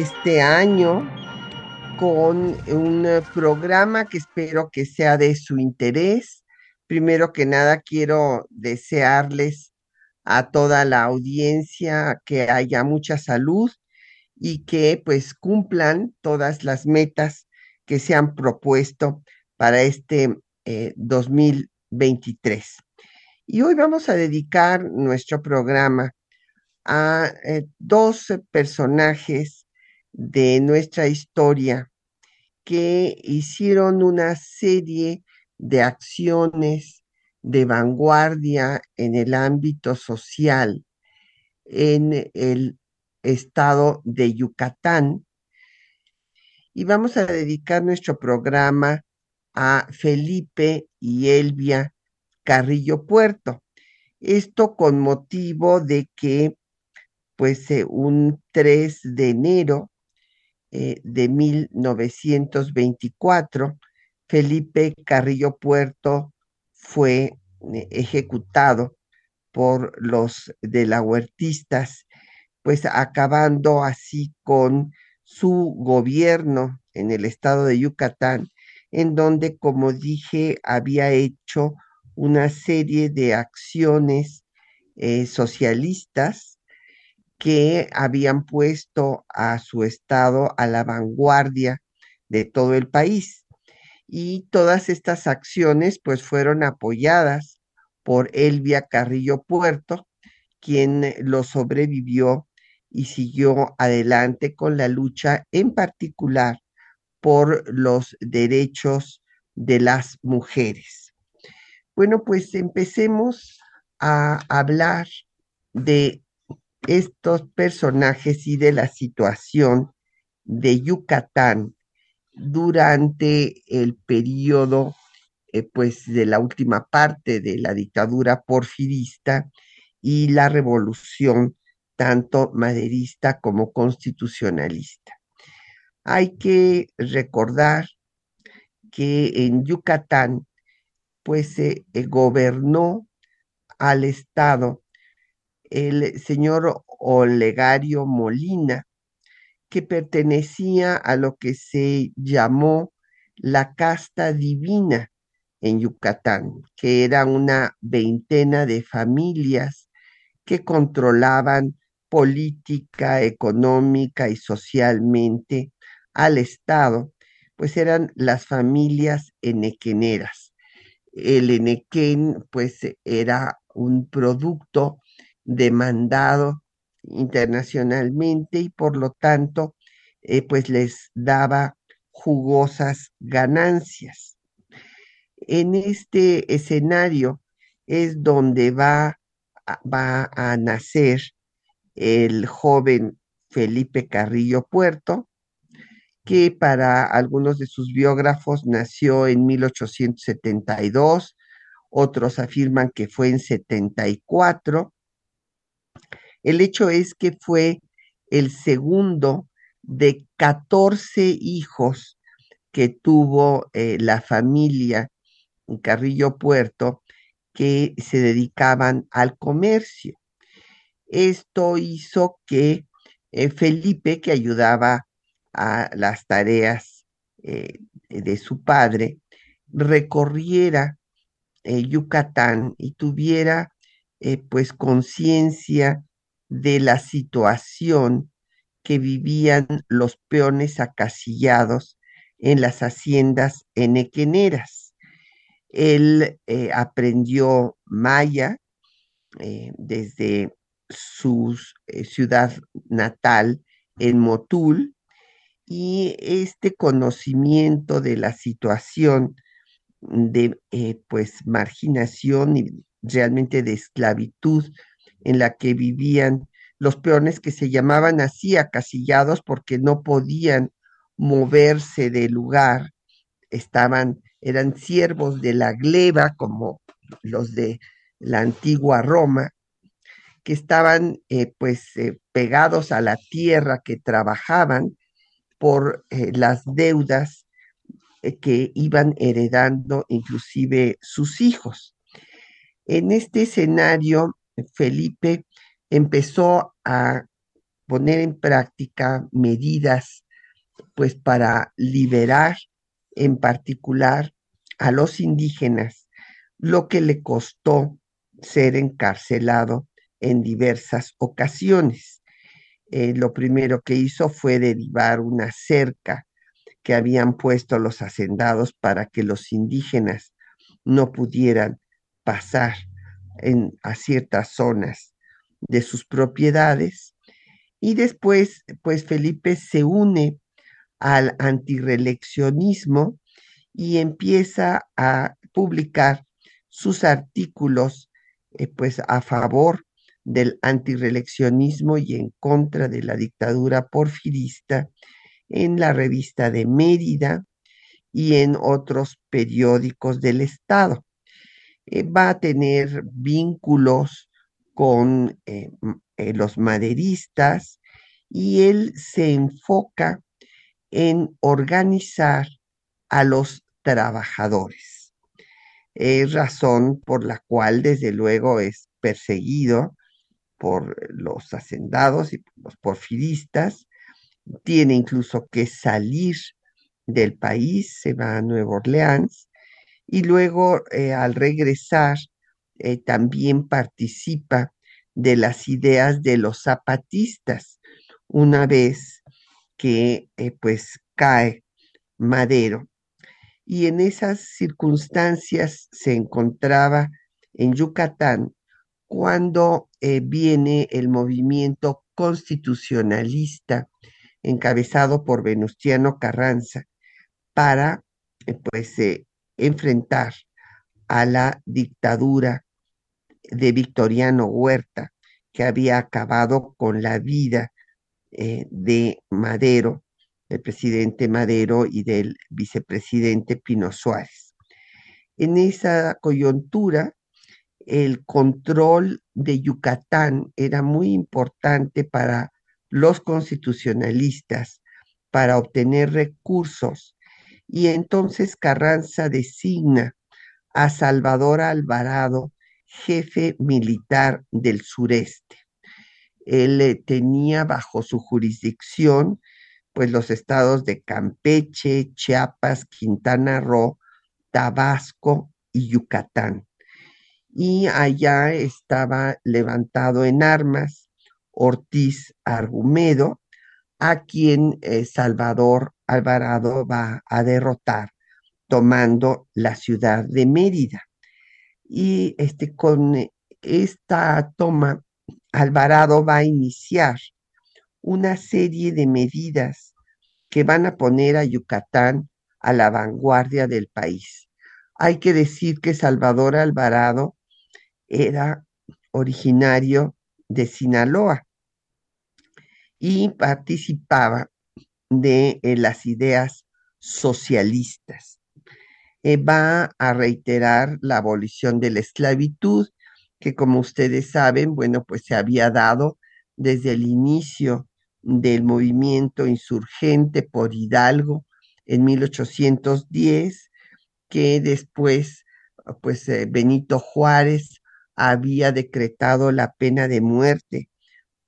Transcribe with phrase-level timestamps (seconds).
[0.00, 1.08] Este año
[1.98, 6.44] con un programa que espero que sea de su interés.
[6.86, 9.72] Primero que nada, quiero desearles
[10.24, 13.70] a toda la audiencia que haya mucha salud
[14.36, 17.46] y que pues cumplan todas las metas
[17.84, 19.22] que se han propuesto
[19.56, 20.36] para este
[20.96, 22.58] 2023.
[22.58, 23.04] Eh,
[23.46, 26.12] y hoy vamos a dedicar nuestro programa
[26.84, 29.61] a eh, dos personajes
[30.12, 31.90] de nuestra historia
[32.64, 35.24] que hicieron una serie
[35.58, 37.04] de acciones
[37.42, 40.84] de vanguardia en el ámbito social
[41.64, 42.78] en el
[43.22, 45.26] estado de Yucatán.
[46.74, 49.02] Y vamos a dedicar nuestro programa
[49.54, 51.94] a Felipe y Elvia
[52.44, 53.62] Carrillo Puerto.
[54.20, 56.54] Esto con motivo de que,
[57.36, 59.91] pues, eh, un 3 de enero
[60.72, 63.78] eh, de 1924,
[64.28, 66.32] Felipe Carrillo Puerto
[66.72, 67.38] fue
[67.74, 68.96] eh, ejecutado
[69.52, 72.06] por los de la huertistas,
[72.62, 74.92] pues acabando así con
[75.24, 78.48] su gobierno en el estado de Yucatán,
[78.90, 81.74] en donde, como dije, había hecho
[82.14, 84.44] una serie de acciones
[84.96, 86.51] eh, socialistas
[87.42, 91.82] que habían puesto a su estado a la vanguardia
[92.28, 93.46] de todo el país.
[94.06, 97.58] Y todas estas acciones pues fueron apoyadas
[98.04, 100.06] por Elvia Carrillo Puerto,
[100.60, 102.46] quien lo sobrevivió
[102.88, 106.60] y siguió adelante con la lucha en particular
[107.20, 109.20] por los derechos
[109.56, 111.12] de las mujeres.
[111.96, 113.58] Bueno, pues empecemos
[113.98, 115.08] a hablar
[115.72, 116.22] de
[116.86, 119.92] estos personajes y de la situación
[120.44, 121.74] de Yucatán
[122.32, 124.94] durante el periodo
[125.52, 129.50] eh, pues de la última parte de la dictadura porfirista
[130.00, 131.56] y la revolución
[131.94, 135.12] tanto maderista como constitucionalista.
[136.04, 137.86] Hay que recordar
[138.90, 140.46] que en Yucatán
[141.22, 143.06] pues se gobernó
[143.78, 144.81] al Estado
[145.72, 148.84] el señor Olegario Molina,
[149.70, 152.92] que pertenecía a lo que se llamó
[153.36, 155.10] la casta divina
[155.62, 159.88] en Yucatán, que era una veintena de familias
[160.44, 161.78] que controlaban
[162.10, 165.72] política, económica y socialmente
[166.12, 167.12] al Estado,
[167.56, 170.52] pues eran las familias enequeneras.
[171.12, 174.98] El enequén, pues, era un producto
[175.44, 176.62] demandado
[177.02, 179.74] internacionalmente y por lo tanto
[180.22, 181.76] eh, pues les daba
[182.10, 184.36] jugosas ganancias.
[185.36, 187.40] En este escenario
[187.86, 189.18] es donde va,
[189.92, 191.20] va a nacer
[191.94, 193.18] el joven
[193.50, 195.28] Felipe Carrillo Puerto,
[196.24, 201.36] que para algunos de sus biógrafos nació en 1872,
[201.90, 204.92] otros afirman que fue en 74,
[206.42, 207.80] el hecho es que fue
[208.28, 209.48] el segundo
[209.82, 212.18] de 14 hijos
[212.72, 215.08] que tuvo eh, la familia
[215.82, 217.02] Carrillo Puerto
[217.52, 220.18] que se dedicaban al comercio.
[221.06, 222.86] Esto hizo que
[223.32, 225.06] eh, Felipe, que ayudaba
[225.52, 227.04] a las tareas
[227.42, 227.78] eh,
[228.08, 229.18] de su padre,
[229.68, 230.98] recorriera
[231.64, 233.72] Yucatán y tuviera
[234.48, 236.02] pues conciencia
[236.52, 238.30] de la situación
[238.84, 241.98] que vivían los peones acasillados
[242.38, 244.92] en las haciendas enequeneras.
[245.70, 248.58] Él eh, aprendió maya
[249.40, 250.54] eh, desde
[250.90, 251.56] su
[251.86, 252.52] eh, ciudad
[252.84, 253.64] natal
[253.98, 254.94] en Motul
[255.64, 259.36] y este conocimiento de la situación
[260.02, 260.60] de
[261.08, 262.66] pues marginación y
[263.00, 264.70] realmente de esclavitud
[265.24, 270.70] en la que vivían los peones que se llamaban así acasillados porque no podían
[271.16, 272.90] moverse del lugar,
[273.50, 276.80] estaban, eran siervos de la gleba como
[277.22, 277.78] los de
[278.18, 279.50] la antigua Roma,
[280.42, 284.96] que estaban eh, pues eh, pegados a la tierra, que trabajaban
[285.58, 287.46] por eh, las deudas
[288.40, 291.96] que iban heredando inclusive sus hijos.
[292.86, 294.36] En este escenario,
[294.74, 295.46] Felipe
[295.90, 297.26] empezó a
[297.86, 300.24] poner en práctica medidas
[300.94, 302.56] pues para liberar
[303.14, 304.32] en particular
[304.78, 306.08] a los indígenas,
[306.58, 307.98] lo que le costó
[308.40, 309.86] ser encarcelado
[310.20, 312.22] en diversas ocasiones.
[312.90, 316.26] Eh, lo primero que hizo fue derivar una cerca
[316.82, 320.34] que habían puesto los hacendados para que los indígenas
[320.84, 321.80] no pudieran
[322.24, 322.74] pasar
[323.38, 325.14] en, a ciertas zonas
[325.60, 327.14] de sus propiedades.
[327.80, 330.38] Y después, pues Felipe se une
[330.98, 333.18] al antireleccionismo
[333.74, 336.24] y empieza a publicar
[336.68, 338.10] sus artículos
[338.58, 339.84] eh, pues a favor
[340.24, 344.88] del antireleccionismo y en contra de la dictadura porfirista
[345.48, 347.44] en la revista de Mérida
[348.12, 351.04] y en otros periódicos del Estado.
[351.86, 354.30] Eh, va a tener vínculos
[354.74, 355.70] con eh,
[356.16, 357.80] eh, los maderistas
[358.28, 360.20] y él se enfoca
[360.90, 362.46] en organizar
[363.08, 365.12] a los trabajadores.
[365.94, 369.96] Es razón por la cual desde luego es perseguido
[370.58, 373.86] por los hacendados y por los porfiristas.
[374.64, 376.36] Tiene incluso que salir
[377.06, 379.48] del país, se va a Nueva Orleans
[380.12, 382.18] y luego eh, al regresar
[382.78, 384.74] eh, también participa
[385.14, 387.80] de las ideas de los zapatistas,
[388.28, 389.22] una vez
[389.78, 391.64] que eh, pues cae
[392.18, 392.88] Madero.
[393.64, 397.08] Y en esas circunstancias se encontraba
[397.54, 398.54] en Yucatán
[399.06, 403.88] cuando viene el movimiento constitucionalista
[404.42, 406.84] encabezado por Venustiano Carranza
[407.54, 408.02] para
[408.70, 408.96] pues
[409.56, 410.34] enfrentar
[411.08, 412.64] a la dictadura
[413.50, 415.12] de Victoriano Huerta,
[415.52, 417.72] que había acabado con la vida
[418.30, 420.04] eh, de Madero,
[420.48, 424.54] del presidente Madero y del vicepresidente Pino Suárez.
[425.36, 427.14] En esa coyuntura,
[427.86, 432.52] el control de Yucatán era muy importante para
[432.88, 434.82] los constitucionalistas
[435.30, 437.16] para obtener recursos
[437.72, 440.14] y entonces Carranza designa
[440.74, 442.52] a Salvador Alvarado
[442.84, 445.56] jefe militar del sureste.
[446.44, 449.40] Él eh, tenía bajo su jurisdicción
[449.94, 453.98] pues los estados de Campeche, Chiapas, Quintana Roo,
[454.50, 456.66] Tabasco y Yucatán.
[457.54, 461.08] Y allá estaba levantado en armas
[461.50, 463.40] Ortiz Argumedo,
[463.98, 468.10] a quien eh, Salvador Alvarado va a derrotar
[468.68, 471.02] tomando la ciudad de Mérida
[471.84, 473.14] y este, con
[473.62, 475.02] esta toma,
[475.52, 477.16] Alvarado va a iniciar
[478.00, 479.94] una serie de medidas
[480.50, 482.28] que van a poner a Yucatán
[482.60, 484.48] a la vanguardia del país.
[484.94, 487.36] Hay que decir que Salvador Alvarado
[488.08, 488.64] era
[489.12, 490.16] originario
[490.48, 491.46] de Sinaloa
[492.98, 494.51] y participaba
[495.20, 496.64] de eh, las ideas
[496.98, 498.40] socialistas.
[499.22, 502.88] Eh, va a reiterar la abolición de la esclavitud,
[503.38, 506.18] que como ustedes saben, bueno, pues se había dado
[506.56, 507.88] desde el inicio
[508.22, 511.44] del movimiento insurgente por Hidalgo
[511.86, 513.70] en 1810,
[514.28, 515.44] que después,
[516.00, 517.80] pues eh, Benito Juárez
[518.16, 520.88] había decretado la pena de muerte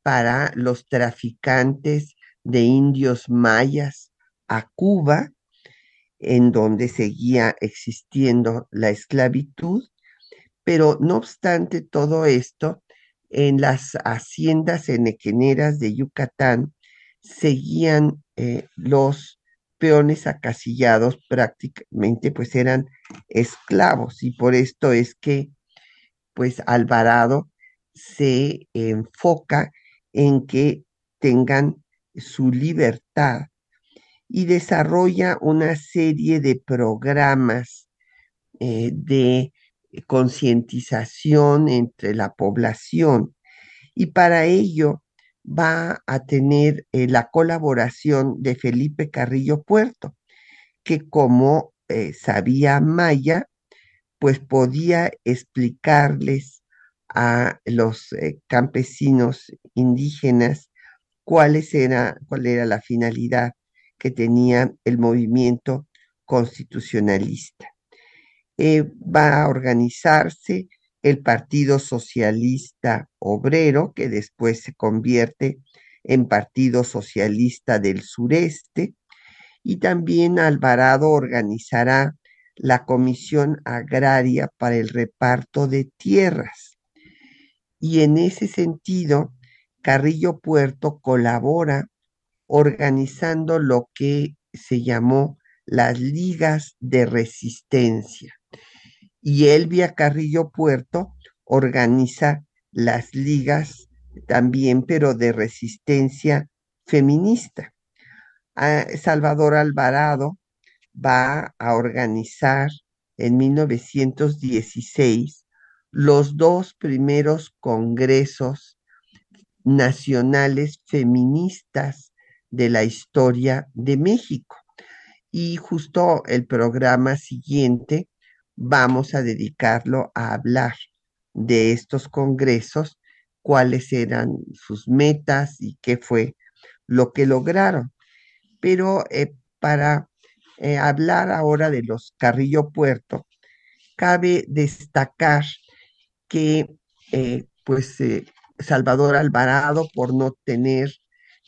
[0.03, 4.13] para los traficantes de indios mayas
[4.49, 5.31] a Cuba
[6.19, 9.85] en donde seguía existiendo la esclavitud,
[10.63, 12.83] pero no obstante todo esto,
[13.31, 16.73] en las haciendas enequeneras de Yucatán
[17.21, 19.41] seguían eh, los
[19.79, 22.87] peones acasillados prácticamente pues eran
[23.29, 24.23] esclavos.
[24.23, 25.51] Y por esto es que
[26.33, 27.51] pues Alvarado
[27.95, 29.73] se enfoca
[30.13, 30.85] en que
[31.19, 31.84] tengan
[32.17, 33.43] su libertad
[34.29, 37.89] y desarrolla una serie de programas
[38.61, 39.53] eh, de
[40.07, 43.35] concientización entre la población.
[43.95, 45.03] Y para ello
[45.47, 50.17] va a tener eh, la colaboración de Felipe Carrillo Puerto,
[50.85, 53.49] que como eh, sabía Maya,
[54.19, 56.63] pues podía explicarles
[57.09, 58.09] a los
[58.49, 60.71] campesinos indígenas
[61.27, 63.53] era, cuál era la finalidad
[63.99, 65.87] que tenía el movimiento
[66.25, 67.69] constitucionalista.
[68.59, 70.69] va a organizarse
[71.03, 75.59] el Partido Socialista Obrero, que después se convierte
[76.03, 78.95] en Partido Socialista del Sureste,
[79.63, 82.17] y también Alvarado organizará
[82.57, 86.79] la Comisión Agraria para el Reparto de Tierras.
[87.81, 89.35] Y en ese sentido,
[89.85, 91.87] Carrillo Puerto colabora
[92.47, 95.37] organizando lo que se llamó
[95.67, 98.33] las ligas de resistencia
[99.21, 101.15] y Elvia Carrillo Puerto
[101.45, 103.91] organiza las ligas
[104.27, 106.49] también, pero de resistencia
[106.87, 107.75] feminista.
[108.55, 110.39] Ah, Salvador Alvarado
[110.95, 112.71] va a organizar
[113.19, 115.45] en 1916
[115.91, 118.79] los dos primeros congresos
[119.65, 122.13] nacionales feministas
[122.51, 124.57] de la historia de México.
[125.31, 128.09] Y justo el programa siguiente
[128.55, 130.75] vamos a dedicarlo a hablar
[131.33, 132.99] de estos congresos,
[133.43, 136.37] cuáles eran sus metas y qué fue
[136.87, 137.93] lo que lograron.
[138.61, 140.09] Pero eh, para
[140.59, 143.27] eh, hablar ahora de los Carrillo Puerto,
[143.97, 145.45] cabe destacar
[146.29, 146.69] que
[147.13, 147.99] eh, pues
[148.59, 150.93] Salvador Alvarado, por no tener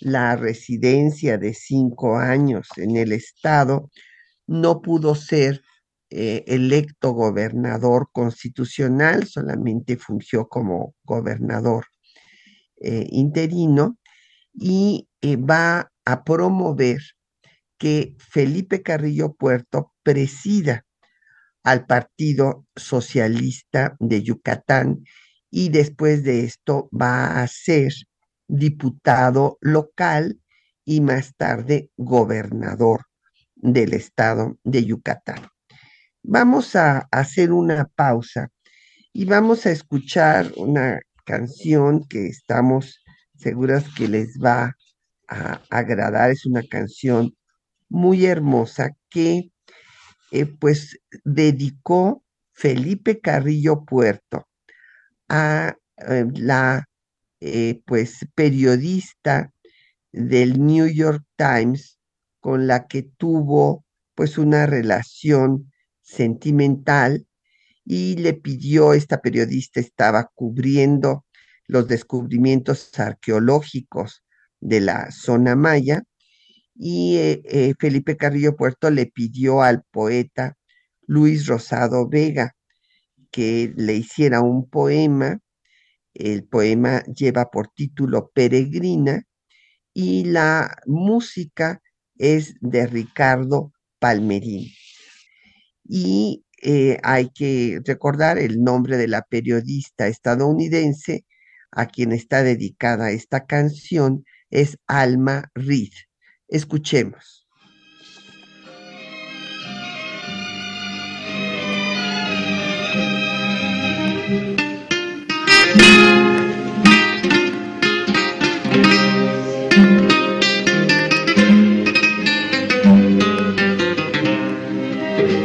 [0.01, 3.91] la residencia de cinco años en el estado,
[4.47, 5.63] no pudo ser
[6.11, 11.87] eh, electo gobernador constitucional, solamente fungió como gobernador
[12.81, 13.99] eh, interino
[14.53, 17.01] y eh, va a promover
[17.79, 20.85] que Felipe Carrillo Puerto presida
[21.65, 25.03] al Partido Socialista de Yucatán
[25.51, 27.93] y después de esto va a ser
[28.49, 30.41] diputado local
[30.85, 33.03] y más tarde gobernador
[33.55, 35.49] del estado de Yucatán.
[36.23, 38.49] Vamos a hacer una pausa
[39.13, 43.01] y vamos a escuchar una canción que estamos
[43.37, 44.77] seguras que les va
[45.29, 46.31] a agradar.
[46.31, 47.35] Es una canción
[47.89, 49.51] muy hermosa que
[50.33, 52.23] eh, pues dedicó
[52.53, 54.47] Felipe Carrillo Puerto
[55.29, 55.77] a
[56.09, 56.89] eh, la
[57.41, 59.53] eh, pues periodista
[60.13, 61.99] del New York Times
[62.41, 67.27] con la que tuvo pues una relación sentimental
[67.85, 71.25] y le pidió, esta periodista estaba cubriendo
[71.67, 74.25] los descubrimientos arqueológicos
[74.61, 76.03] de la zona maya
[76.75, 80.57] y eh, Felipe Carrillo Puerto le pidió al poeta
[81.07, 82.56] Luis Rosado Vega
[83.37, 85.41] que le hiciera un poema.
[86.15, 89.25] El poema lleva por título Peregrina
[89.93, 91.83] y la música
[92.17, 94.71] es de Ricardo Palmerín.
[95.85, 101.27] Y eh, hay que recordar el nombre de la periodista estadounidense
[101.71, 105.93] a quien está dedicada esta canción es Alma Reed.
[106.49, 107.46] Escuchemos.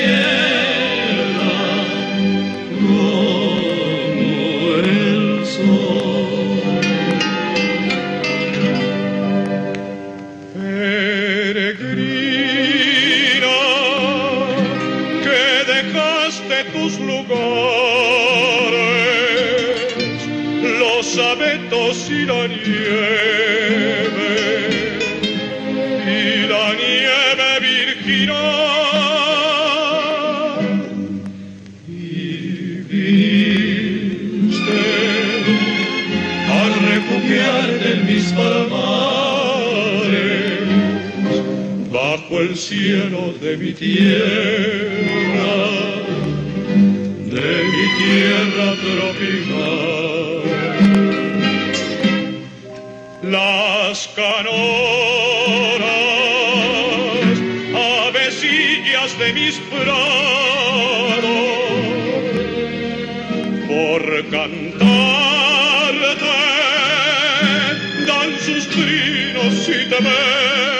[0.00, 0.39] yeah.
[43.80, 45.56] Tierra,
[47.34, 50.42] de mi tierra tropical.
[53.22, 54.60] Las canoras,
[58.06, 60.00] avecillas de mis prados,
[63.66, 64.80] por cantarte
[68.06, 70.79] dan sus trinos y te ven.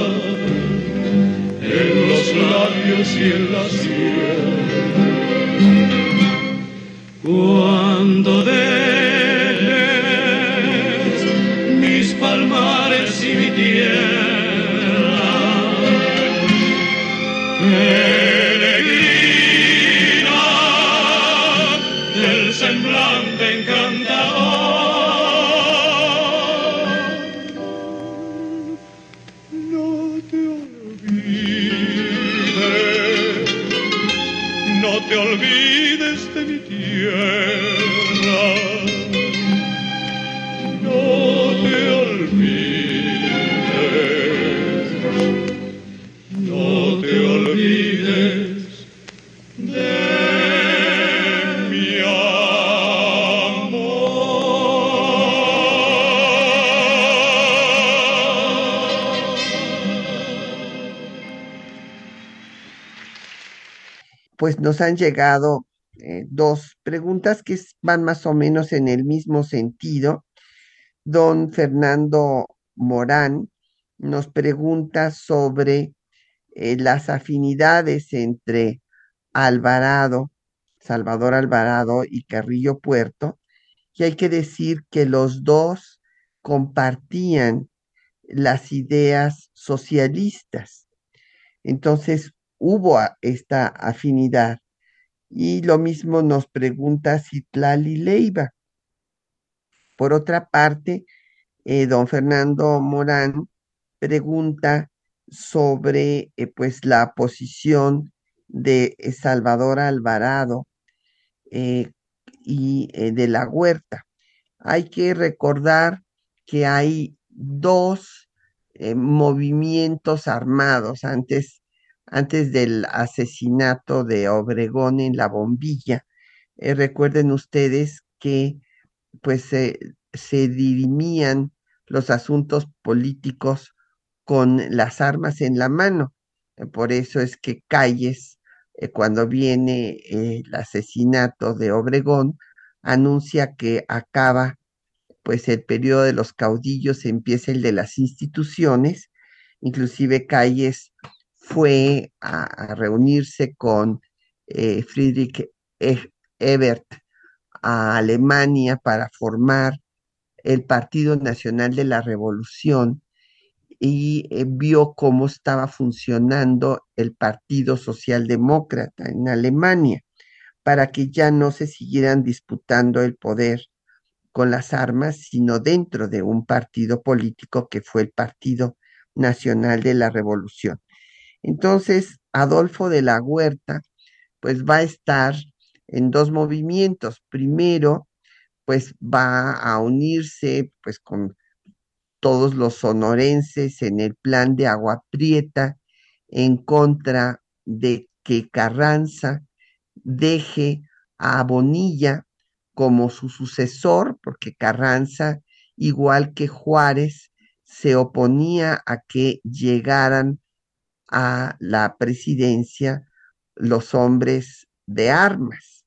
[64.51, 69.45] Pues nos han llegado eh, dos preguntas que van más o menos en el mismo
[69.45, 70.25] sentido.
[71.05, 73.49] Don Fernando Morán
[73.97, 75.93] nos pregunta sobre
[76.53, 78.81] eh, las afinidades entre
[79.31, 80.33] Alvarado,
[80.81, 83.39] Salvador Alvarado y Carrillo Puerto,
[83.93, 86.01] y hay que decir que los dos
[86.41, 87.69] compartían
[88.23, 90.87] las ideas socialistas.
[91.63, 94.59] Entonces hubo esta afinidad.
[95.29, 98.51] Y lo mismo nos pregunta Citlali Leiva.
[99.97, 101.05] Por otra parte,
[101.65, 103.47] eh, don Fernando Morán
[103.99, 104.89] pregunta
[105.27, 108.13] sobre eh, pues la posición
[108.47, 110.67] de Salvador Alvarado
[111.49, 111.91] eh,
[112.43, 114.05] y de la Huerta.
[114.59, 116.03] Hay que recordar
[116.45, 118.29] que hay dos
[118.95, 121.60] movimientos armados antes,
[122.11, 126.05] antes del asesinato de Obregón en la bombilla.
[126.57, 128.59] Eh, recuerden ustedes que
[129.21, 131.51] pues se dirimían
[131.87, 133.73] los asuntos políticos
[134.25, 136.13] con las armas en la mano.
[136.57, 138.39] Eh, Por eso es que Calles,
[138.75, 142.37] eh, cuando viene el asesinato de Obregón,
[142.81, 144.57] anuncia que acaba
[145.23, 149.09] pues el periodo de los caudillos, empieza el de las instituciones.
[149.61, 150.90] Inclusive Calles
[151.53, 154.01] fue a, reunirse con
[154.47, 156.85] eh, Friedrich E- Ebert
[157.61, 159.79] a Alemania para formar
[160.37, 163.01] el Partido Nacional de la Revolución
[163.79, 170.01] y eh, vio cómo estaba funcionando el Partido Socialdemócrata en Alemania
[170.63, 173.61] para que ya no se siguieran disputando el poder
[174.31, 178.77] con las armas, sino dentro de un partido político que fue el Partido
[179.15, 180.79] Nacional de la Revolución.
[181.43, 183.81] Entonces, Adolfo de la Huerta,
[184.41, 185.35] pues va a estar
[185.87, 187.23] en dos movimientos.
[187.29, 188.07] Primero,
[188.65, 191.35] pues va a unirse pues con
[192.21, 195.77] todos los sonorenses en el plan de Agua Prieta
[196.29, 199.41] en contra de que Carranza
[199.95, 200.83] deje
[201.19, 202.25] a Bonilla
[202.75, 205.41] como su sucesor, porque Carranza,
[205.77, 207.31] igual que Juárez,
[207.63, 210.40] se oponía a que llegaran
[211.11, 213.07] a la presidencia
[213.55, 215.85] los hombres de armas.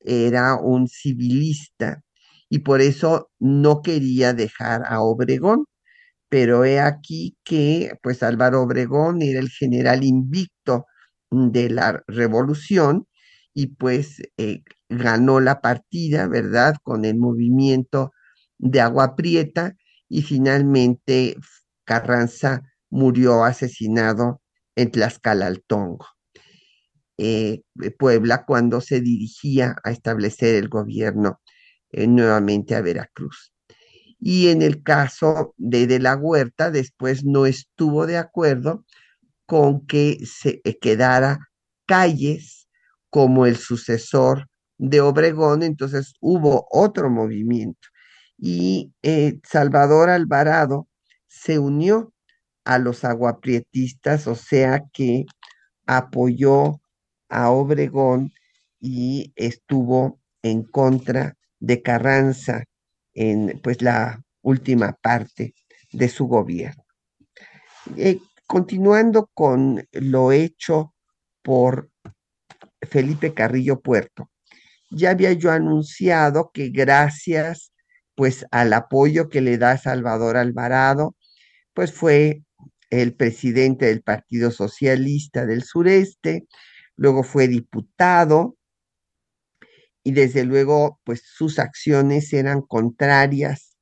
[0.00, 2.02] Era un civilista
[2.48, 5.66] y por eso no quería dejar a Obregón.
[6.28, 10.86] Pero he aquí que, pues Álvaro Obregón era el general invicto
[11.30, 13.06] de la revolución
[13.54, 16.76] y pues eh, ganó la partida, ¿verdad?
[16.82, 18.12] Con el movimiento
[18.58, 19.74] de Agua Prieta
[20.08, 21.36] y finalmente
[21.84, 22.62] Carranza
[22.94, 24.40] murió asesinado
[24.76, 26.06] en Tlaxcalaltongo.
[27.18, 27.62] Eh,
[27.98, 31.40] Puebla cuando se dirigía a establecer el gobierno
[31.90, 33.52] eh, nuevamente a Veracruz.
[34.20, 38.84] y en el caso de De la Huerta, después no estuvo de acuerdo
[39.46, 41.38] con que se quedara
[41.86, 42.68] calles
[43.10, 47.88] como el sucesor de Obregón, entonces hubo otro movimiento
[48.38, 50.88] y eh, Salvador Alvarado
[51.28, 52.13] se unió
[52.64, 55.26] a los aguaprietistas, o sea que
[55.86, 56.80] apoyó
[57.28, 58.32] a Obregón
[58.80, 62.64] y estuvo en contra de Carranza
[63.14, 65.54] en pues la última parte
[65.92, 66.84] de su gobierno.
[67.96, 70.94] Eh, continuando con lo hecho
[71.42, 71.90] por
[72.82, 74.30] Felipe Carrillo Puerto,
[74.90, 77.72] ya había yo anunciado que gracias
[78.14, 81.16] pues al apoyo que le da Salvador Alvarado,
[81.72, 82.43] pues fue
[83.02, 86.46] el presidente del Partido Socialista del Sureste,
[86.96, 88.56] luego fue diputado
[90.04, 93.76] y desde luego pues sus acciones eran contrarias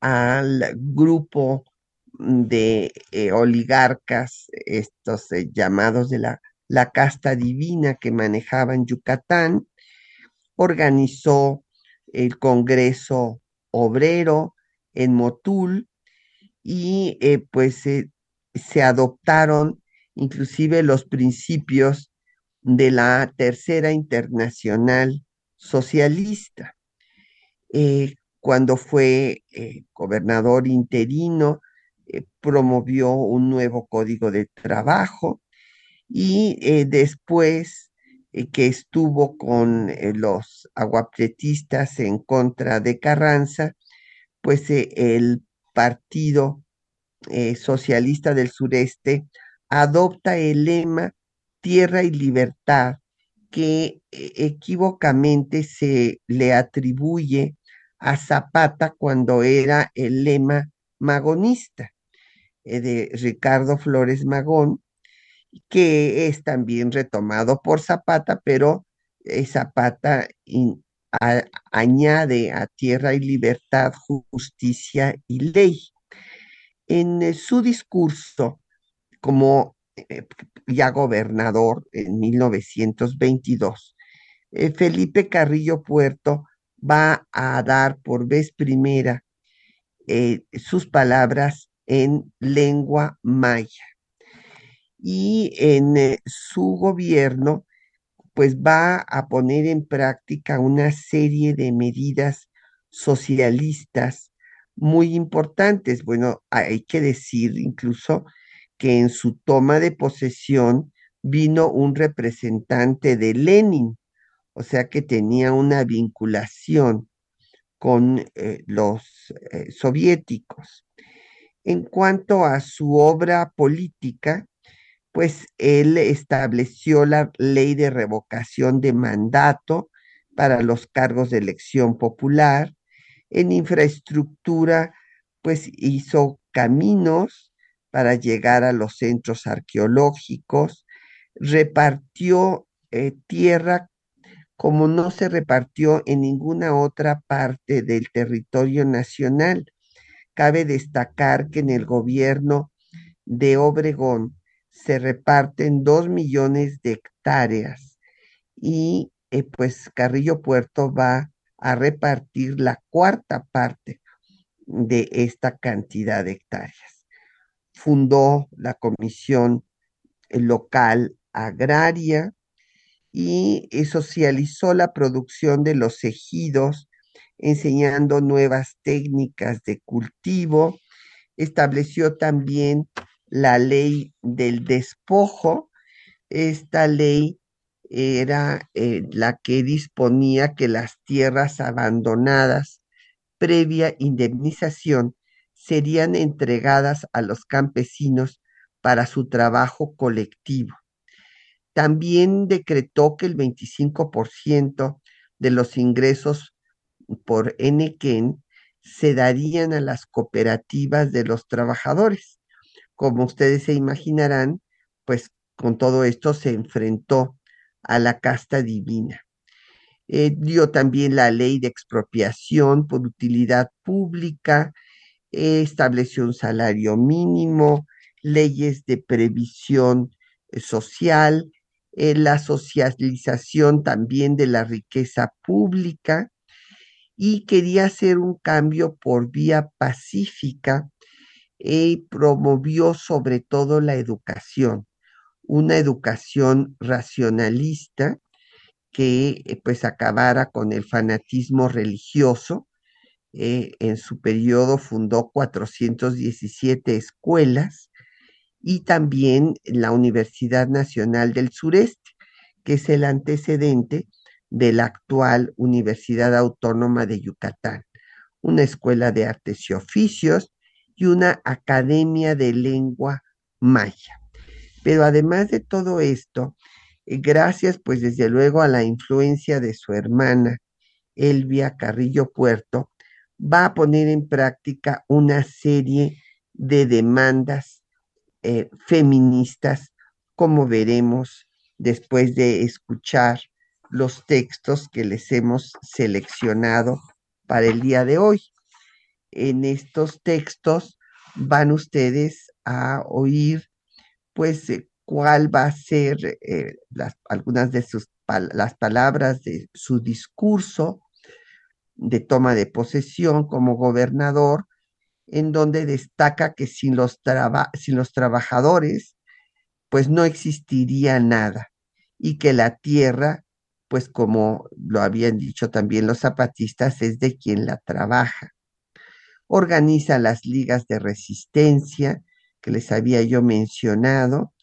[0.00, 1.64] al grupo
[2.12, 9.66] de eh, oligarcas, estos eh, llamados de la, la casta divina que manejaban Yucatán,
[10.54, 11.64] organizó
[12.12, 13.40] el Congreso
[13.72, 14.54] Obrero
[14.92, 15.88] en Motul
[16.62, 17.82] y eh, pues
[18.54, 19.82] se adoptaron
[20.14, 22.12] inclusive los principios
[22.62, 25.24] de la Tercera Internacional
[25.56, 26.76] Socialista.
[27.72, 31.60] Eh, cuando fue eh, gobernador interino,
[32.40, 35.40] promovió un nuevo código de trabajo
[36.08, 37.90] y después
[38.52, 43.72] que estuvo con los aguapretistas en contra de Carranza,
[44.42, 46.63] pues el Partido
[47.30, 49.26] eh, Socialista del Sureste
[49.68, 51.12] adopta el lema
[51.60, 52.96] Tierra y Libertad,
[53.50, 57.56] que eh, equivocamente se le atribuye
[57.98, 61.90] a Zapata cuando era el lema magonista
[62.64, 64.82] eh, de Ricardo Flores Magón,
[65.68, 68.84] que es también retomado por Zapata, pero
[69.46, 70.28] Zapata
[71.72, 73.92] añade a tierra y libertad,
[74.30, 75.93] justicia y ley.
[76.86, 78.60] En eh, su discurso
[79.20, 80.26] como eh,
[80.66, 83.96] ya gobernador en 1922,
[84.52, 86.44] eh, Felipe Carrillo Puerto
[86.78, 89.24] va a dar por vez primera
[90.52, 93.84] sus palabras en lengua maya.
[94.98, 97.64] Y en su gobierno
[98.34, 102.50] pues va a poner en práctica una serie de medidas
[102.90, 104.32] socialistas
[104.76, 106.04] muy importantes.
[106.04, 108.24] Bueno, hay que decir incluso
[108.78, 113.96] que en su toma de posesión vino un representante de Lenin,
[114.54, 117.08] o sea que tenía una vinculación
[117.78, 120.86] con eh, los eh, soviéticos.
[121.64, 124.46] En cuanto a su obra política,
[125.12, 129.90] pues él estableció la ley de revocación de mandato
[130.36, 132.74] para los cargos de elección popular.
[133.34, 134.94] En infraestructura,
[135.42, 137.52] pues hizo caminos
[137.90, 140.86] para llegar a los centros arqueológicos,
[141.34, 143.90] repartió eh, tierra
[144.56, 149.66] como no se repartió en ninguna otra parte del territorio nacional.
[150.32, 152.70] Cabe destacar que en el gobierno
[153.24, 154.36] de Obregón,
[154.70, 157.98] se reparten dos millones de hectáreas
[158.56, 161.30] y eh, pues Carrillo Puerto va
[161.64, 164.02] a repartir la cuarta parte
[164.66, 167.06] de esta cantidad de hectáreas.
[167.72, 169.64] Fundó la Comisión
[170.28, 172.34] Local Agraria
[173.12, 176.90] y socializó la producción de los ejidos,
[177.38, 180.78] enseñando nuevas técnicas de cultivo.
[181.38, 182.90] Estableció también
[183.26, 185.70] la ley del despojo.
[186.28, 187.40] Esta ley
[187.94, 192.80] era eh, la que disponía que las tierras abandonadas
[193.38, 195.14] previa indemnización
[195.52, 198.40] serían entregadas a los campesinos
[198.80, 200.76] para su trabajo colectivo.
[201.72, 205.00] También decretó que el 25%
[205.38, 206.54] de los ingresos
[207.24, 208.42] por Enequén
[208.80, 212.38] se darían a las cooperativas de los trabajadores
[212.94, 214.60] como ustedes se imaginarán,
[215.04, 217.36] pues con todo esto se enfrentó
[217.84, 219.20] a la casta divina.
[220.08, 224.72] Eh, dio también la ley de expropiación por utilidad pública,
[225.32, 227.86] estableció un salario mínimo,
[228.22, 230.10] leyes de previsión
[230.50, 231.50] eh, social,
[231.92, 236.30] eh, la socialización también de la riqueza pública
[237.16, 240.88] y quería hacer un cambio por vía pacífica
[241.58, 244.86] y promovió sobre todo la educación,
[245.46, 248.18] una educación racionalista
[248.92, 252.68] que eh, pues acabara con el fanatismo religioso.
[253.32, 257.90] Eh, en su periodo fundó 417 escuelas
[258.62, 262.12] y también la Universidad Nacional del Sureste,
[262.62, 264.06] que es el antecedente
[264.50, 267.82] de la actual Universidad Autónoma de Yucatán,
[268.40, 270.54] una escuela de artes y oficios
[270.94, 273.22] y una academia de lengua
[273.58, 274.23] maya.
[274.84, 276.54] Pero además de todo esto,
[277.06, 280.58] eh, gracias pues desde luego a la influencia de su hermana
[281.16, 282.90] Elvia Carrillo Puerto,
[283.40, 287.82] va a poner en práctica una serie de demandas
[288.42, 289.92] eh, feministas,
[290.36, 291.46] como veremos
[291.78, 293.40] después de escuchar
[293.90, 297.00] los textos que les hemos seleccionado
[297.46, 298.42] para el día de hoy.
[299.30, 300.98] En estos textos
[301.34, 303.68] van ustedes a oír,
[304.34, 306.76] pues, eh, cuál va a ser eh,
[307.28, 311.02] algunas de sus las palabras de su discurso
[311.94, 314.66] de toma de posesión como gobernador,
[315.26, 317.20] en donde destaca que sin los,
[317.74, 319.16] sin los trabajadores,
[319.90, 321.68] pues no existiría nada
[322.18, 323.44] y que la tierra
[323.94, 328.50] pues como lo habían dicho también los zapatistas, es de quien la trabaja.
[329.46, 332.20] Organiza las ligas de resistencia
[332.64, 334.54] que les había yo mencionado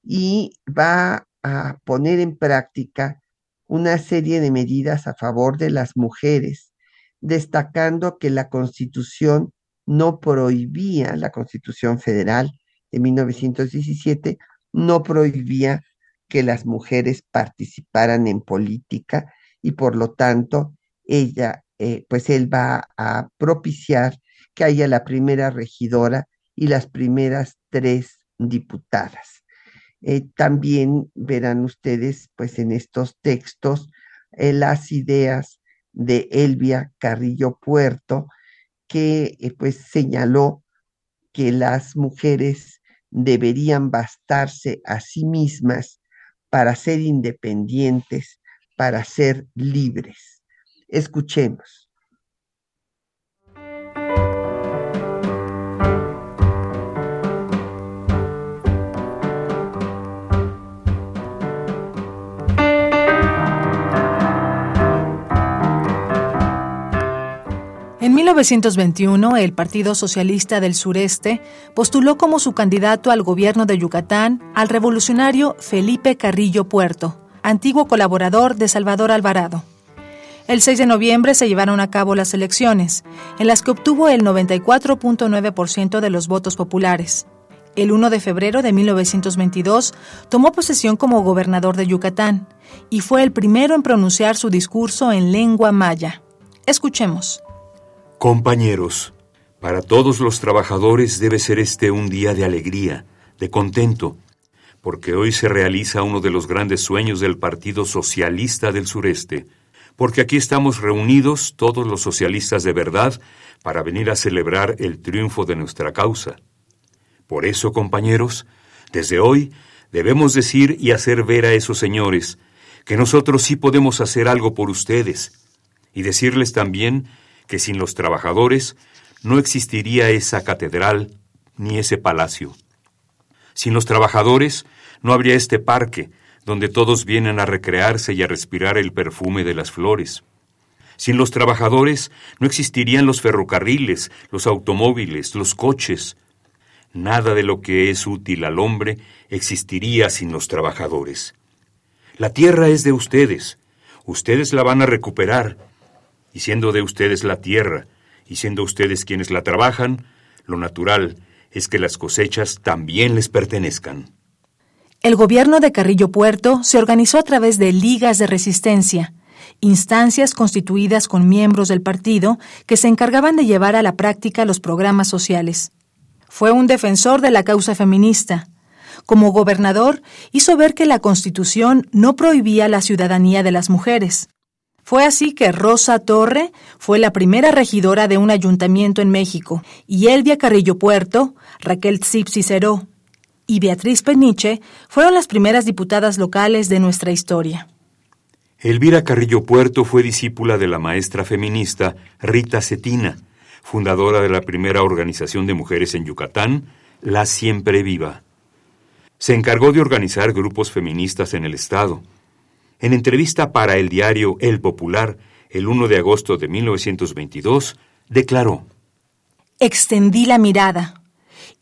[0.00, 3.20] y va a poner en práctica
[3.66, 6.72] una serie de medidas a favor de las mujeres,
[7.20, 9.52] destacando que la constitución
[9.86, 12.52] no prohibía, la constitución federal
[12.92, 14.38] de 1917,
[14.72, 15.82] no prohibía
[16.28, 22.88] que las mujeres participaran en política y por lo tanto ella, eh, pues él va
[22.96, 24.16] a propiciar
[24.54, 29.44] que haya la primera regidora y las primeras tres diputadas.
[30.02, 33.90] Eh, también verán ustedes, pues en estos textos,
[34.32, 35.60] eh, las ideas
[35.92, 38.26] de Elvia Carrillo Puerto,
[38.88, 40.64] que pues señaló
[41.32, 46.00] que las mujeres deberían bastarse a sí mismas
[46.50, 48.40] para ser independientes,
[48.76, 50.42] para ser libres.
[50.88, 51.81] Escuchemos.
[68.12, 71.40] En 1921, el Partido Socialista del Sureste
[71.74, 78.56] postuló como su candidato al gobierno de Yucatán al revolucionario Felipe Carrillo Puerto, antiguo colaborador
[78.56, 79.64] de Salvador Alvarado.
[80.46, 83.02] El 6 de noviembre se llevaron a cabo las elecciones,
[83.38, 87.24] en las que obtuvo el 94.9% de los votos populares.
[87.76, 89.94] El 1 de febrero de 1922
[90.28, 92.46] tomó posesión como gobernador de Yucatán
[92.90, 96.20] y fue el primero en pronunciar su discurso en lengua maya.
[96.66, 97.42] Escuchemos.
[98.22, 99.14] Compañeros,
[99.58, 103.04] para todos los trabajadores debe ser este un día de alegría,
[103.40, 104.16] de contento,
[104.80, 109.46] porque hoy se realiza uno de los grandes sueños del Partido Socialista del Sureste,
[109.96, 113.20] porque aquí estamos reunidos todos los socialistas de verdad
[113.64, 116.36] para venir a celebrar el triunfo de nuestra causa.
[117.26, 118.46] Por eso, compañeros,
[118.92, 119.52] desde hoy
[119.90, 122.38] debemos decir y hacer ver a esos señores
[122.84, 125.32] que nosotros sí podemos hacer algo por ustedes,
[125.92, 127.08] y decirles también
[127.46, 128.76] que sin los trabajadores
[129.22, 131.16] no existiría esa catedral
[131.56, 132.54] ni ese palacio.
[133.54, 134.66] Sin los trabajadores
[135.02, 136.10] no habría este parque
[136.44, 140.24] donde todos vienen a recrearse y a respirar el perfume de las flores.
[140.96, 146.16] Sin los trabajadores no existirían los ferrocarriles, los automóviles, los coches.
[146.92, 151.34] Nada de lo que es útil al hombre existiría sin los trabajadores.
[152.18, 153.58] La tierra es de ustedes.
[154.04, 155.56] Ustedes la van a recuperar
[156.32, 157.86] y siendo de ustedes la tierra,
[158.26, 160.06] y siendo ustedes quienes la trabajan,
[160.46, 161.16] lo natural
[161.50, 164.10] es que las cosechas también les pertenezcan.
[165.02, 169.12] El gobierno de Carrillo Puerto se organizó a través de ligas de resistencia,
[169.60, 174.60] instancias constituidas con miembros del partido que se encargaban de llevar a la práctica los
[174.60, 175.72] programas sociales.
[176.28, 178.48] Fue un defensor de la causa feminista.
[179.04, 184.28] Como gobernador, hizo ver que la Constitución no prohibía la ciudadanía de las mujeres.
[184.82, 190.08] Fue así que Rosa Torre fue la primera regidora de un ayuntamiento en México y
[190.08, 192.86] Elvia Carrillo Puerto, Raquel Tzip Cicero
[193.46, 197.68] y Beatriz Peniche fueron las primeras diputadas locales de nuestra historia.
[198.58, 203.18] Elvira Carrillo Puerto fue discípula de la maestra feminista Rita Cetina,
[203.62, 206.66] fundadora de la primera organización de mujeres en Yucatán,
[207.00, 208.22] La Siempre Viva.
[209.18, 212.02] Se encargó de organizar grupos feministas en el Estado.
[212.82, 215.16] En entrevista para el diario El Popular,
[215.50, 217.76] el 1 de agosto de 1922,
[218.08, 218.66] declaró,
[219.60, 221.00] Extendí la mirada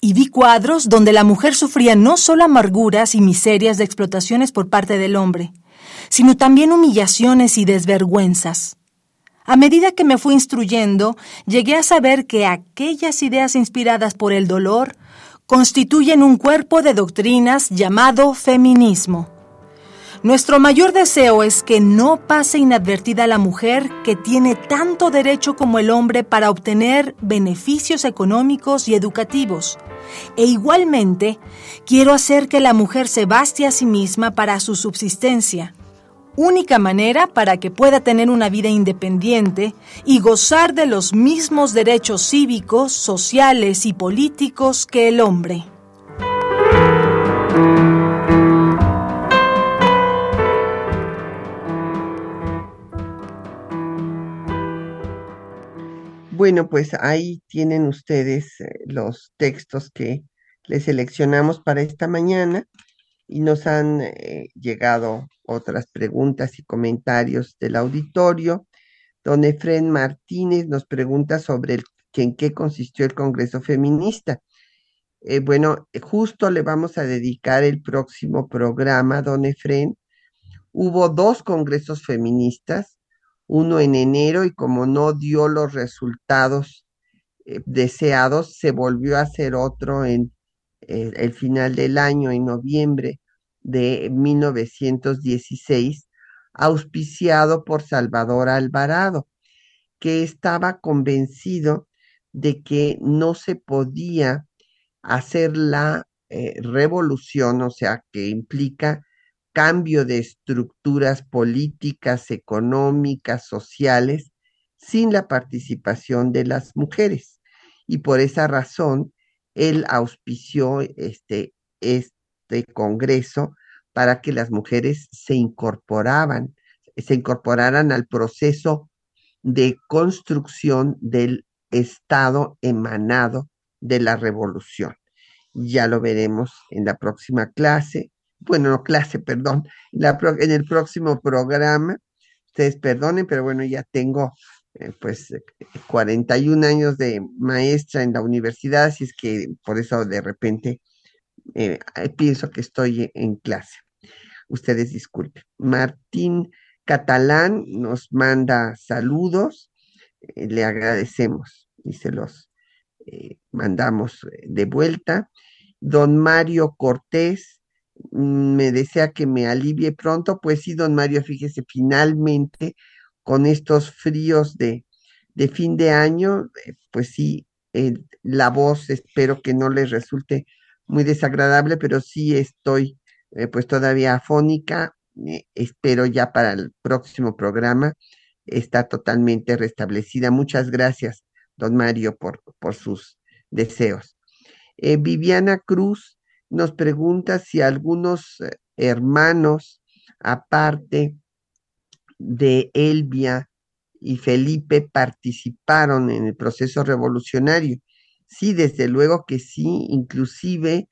[0.01, 4.71] y vi cuadros donde la mujer sufría no solo amarguras y miserias de explotaciones por
[4.71, 5.53] parte del hombre,
[6.09, 8.79] sino también humillaciones y desvergüenzas.
[9.45, 14.49] A medida que me fui instruyendo, llegué a saber que aquellas ideas inspiradas por el
[14.49, 14.97] dolor
[15.45, 19.40] constituyen un cuerpo de doctrinas llamado feminismo.
[20.23, 25.79] Nuestro mayor deseo es que no pase inadvertida la mujer que tiene tanto derecho como
[25.79, 29.79] el hombre para obtener beneficios económicos y educativos.
[30.37, 31.39] E igualmente,
[31.87, 35.75] quiero hacer que la mujer se baste a sí misma para su subsistencia,
[36.37, 42.29] única manera para que pueda tener una vida independiente y gozar de los mismos derechos
[42.29, 45.70] cívicos, sociales y políticos que el hombre.
[56.41, 60.23] Bueno, pues ahí tienen ustedes eh, los textos que
[60.69, 62.67] les seleccionamos para esta mañana
[63.29, 68.67] y nos han eh, llegado otras preguntas y comentarios del auditorio.
[69.23, 74.41] Don Efren Martínez nos pregunta sobre el, en qué consistió el Congreso Feminista.
[75.21, 79.95] Eh, bueno, justo le vamos a dedicar el próximo programa, don Efren.
[80.73, 82.97] Hubo dos congresos feministas,
[83.53, 86.87] uno en enero y como no dio los resultados
[87.45, 90.33] eh, deseados, se volvió a hacer otro en
[90.83, 93.21] el final del año, en noviembre
[93.61, 96.09] de 1916,
[96.53, 99.27] auspiciado por Salvador Alvarado,
[99.99, 101.89] que estaba convencido
[102.33, 104.47] de que no se podía
[105.03, 109.03] hacer la eh, revolución, o sea, que implica
[109.61, 114.33] cambio de estructuras políticas, económicas, sociales,
[114.79, 117.43] sin la participación de las mujeres.
[117.87, 119.13] Y por esa razón,
[119.55, 123.55] él auspició este, este Congreso
[123.93, 126.57] para que las mujeres se incorporaban,
[126.97, 128.89] se incorporaran al proceso
[129.43, 134.95] de construcción del Estado emanado de la revolución.
[135.53, 141.99] Ya lo veremos en la próxima clase, bueno, no clase, perdón, en el próximo programa.
[142.47, 144.33] Ustedes perdonen, pero bueno, ya tengo
[144.75, 145.35] eh, pues
[145.89, 150.81] 41 años de maestra en la universidad, así es que por eso de repente
[151.55, 151.79] eh,
[152.17, 153.79] pienso que estoy en clase.
[154.49, 155.43] Ustedes disculpen.
[155.59, 156.51] Martín
[156.85, 159.71] Catalán nos manda saludos,
[160.21, 162.49] eh, le agradecemos y se los
[163.51, 165.31] mandamos de vuelta.
[165.81, 167.60] Don Mario Cortés
[168.11, 172.75] me desea que me alivie pronto, pues sí, don Mario, fíjese, finalmente
[173.23, 174.85] con estos fríos de,
[175.53, 180.47] fin de año, eh, pues sí, eh, la voz espero que no les resulte
[180.87, 182.99] muy desagradable, pero sí estoy
[183.33, 184.97] eh, pues todavía afónica.
[185.55, 187.95] espero ya para el próximo programa
[188.47, 190.31] está totalmente restablecida.
[190.31, 191.25] Muchas gracias,
[191.57, 193.19] don Mario, por, por sus
[193.51, 194.17] deseos.
[194.79, 196.20] Viviana Cruz
[196.51, 198.39] nos pregunta si algunos
[198.77, 199.83] hermanos,
[200.19, 201.17] aparte
[202.19, 203.51] de Elvia
[204.01, 207.79] y Felipe participaron en el proceso revolucionario.
[208.27, 210.89] Sí, desde luego que sí, inclusive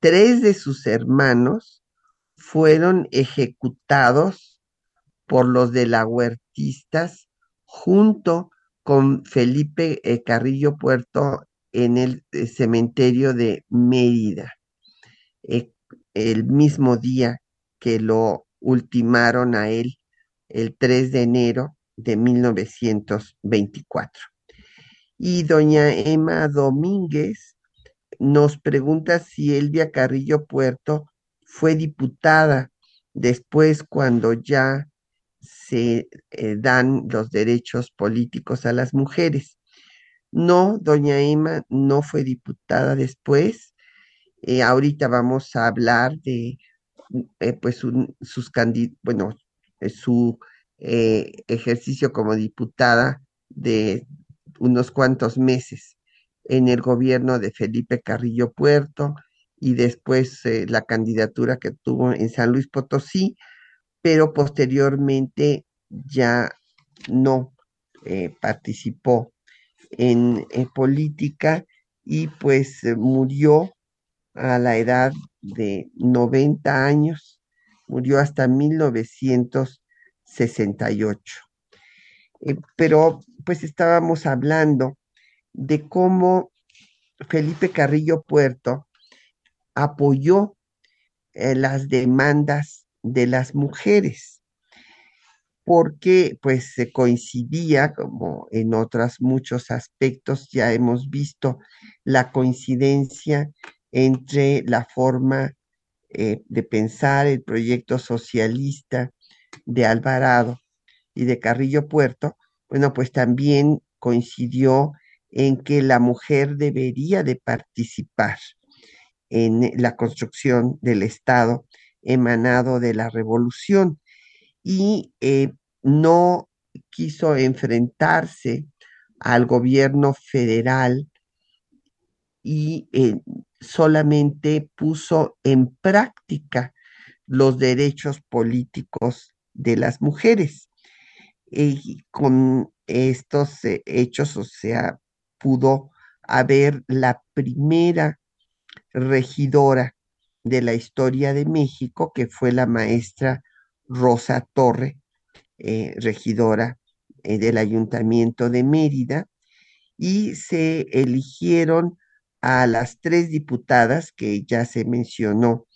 [0.00, 1.82] tres de sus hermanos
[2.36, 4.60] fueron ejecutados
[5.26, 7.28] por los de la Huertistas
[7.64, 8.50] junto
[8.82, 11.42] con Felipe eh, Carrillo Puerto
[11.72, 14.52] en el eh, cementerio de Mérida,
[15.48, 15.72] eh,
[16.14, 17.38] el mismo día
[17.78, 19.98] que lo ultimaron a él
[20.48, 24.22] el 3 de enero de 1924.
[25.18, 27.56] Y doña Emma Domínguez
[28.18, 31.10] nos pregunta si Elvia Carrillo Puerto
[31.44, 32.70] fue diputada
[33.12, 34.88] después cuando ya
[35.40, 39.58] se eh, dan los derechos políticos a las mujeres.
[40.32, 43.73] No, doña Emma no fue diputada después.
[44.46, 46.58] Eh, ahorita vamos a hablar de
[47.40, 47.78] eh, pues
[48.20, 49.38] sus candidatos, bueno,
[49.88, 50.38] su
[50.76, 54.06] eh, ejercicio como diputada de
[54.58, 55.96] unos cuantos meses
[56.44, 59.14] en el gobierno de Felipe Carrillo Puerto
[59.58, 63.36] y después la candidatura que tuvo en San Luis Potosí,
[64.02, 66.50] pero posteriormente ya
[67.08, 67.54] no
[68.40, 69.32] participó
[69.90, 71.64] en, política
[72.04, 73.74] y pues murió
[74.34, 77.40] a la edad de 90 años,
[77.86, 81.34] murió hasta 1968.
[82.40, 84.98] Eh, pero pues estábamos hablando
[85.52, 86.52] de cómo
[87.28, 88.88] Felipe Carrillo Puerto
[89.74, 90.56] apoyó
[91.32, 94.42] eh, las demandas de las mujeres,
[95.64, 101.58] porque pues se coincidía, como en otros muchos aspectos ya hemos visto,
[102.04, 103.50] la coincidencia
[103.94, 105.52] entre la forma
[106.10, 109.10] eh, de pensar el proyecto socialista
[109.66, 110.58] de Alvarado
[111.14, 112.36] y de Carrillo Puerto,
[112.68, 114.92] bueno, pues también coincidió
[115.30, 118.38] en que la mujer debería de participar
[119.30, 121.64] en la construcción del Estado
[122.02, 124.00] emanado de la revolución.
[124.64, 126.48] Y eh, no
[126.90, 128.66] quiso enfrentarse
[129.20, 131.08] al gobierno federal
[132.42, 133.14] y eh,
[133.64, 136.72] solamente puso en práctica
[137.26, 140.68] los derechos políticos de las mujeres.
[141.46, 144.98] Y con estos eh, hechos, o sea,
[145.38, 145.90] pudo
[146.22, 148.18] haber la primera
[148.92, 149.94] regidora
[150.42, 153.42] de la historia de México, que fue la maestra
[153.86, 154.98] Rosa Torre,
[155.58, 156.78] eh, regidora
[157.22, 159.26] eh, del Ayuntamiento de Mérida,
[159.96, 161.98] y se eligieron
[162.44, 165.66] a las tres diputadas que ya se mencionó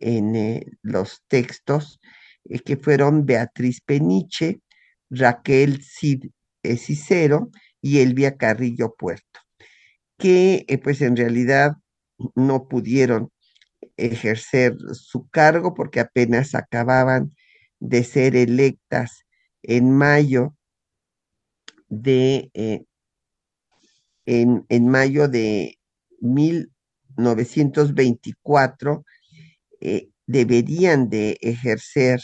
[0.00, 2.00] en eh, los textos,
[2.64, 4.62] que fueron Beatriz Peniche,
[5.10, 6.30] Raquel Cid
[6.62, 7.50] Cicero
[7.82, 9.40] y Elvia Carrillo Puerto,
[10.16, 11.72] que pues en realidad
[12.34, 13.30] no pudieron
[13.98, 17.34] ejercer su cargo porque apenas acababan
[17.80, 19.26] de ser electas
[19.62, 20.56] en mayo
[21.88, 22.84] de eh,
[24.28, 25.77] en, mayo de
[26.20, 29.04] 1924
[29.80, 32.20] eh, deberían de ejercer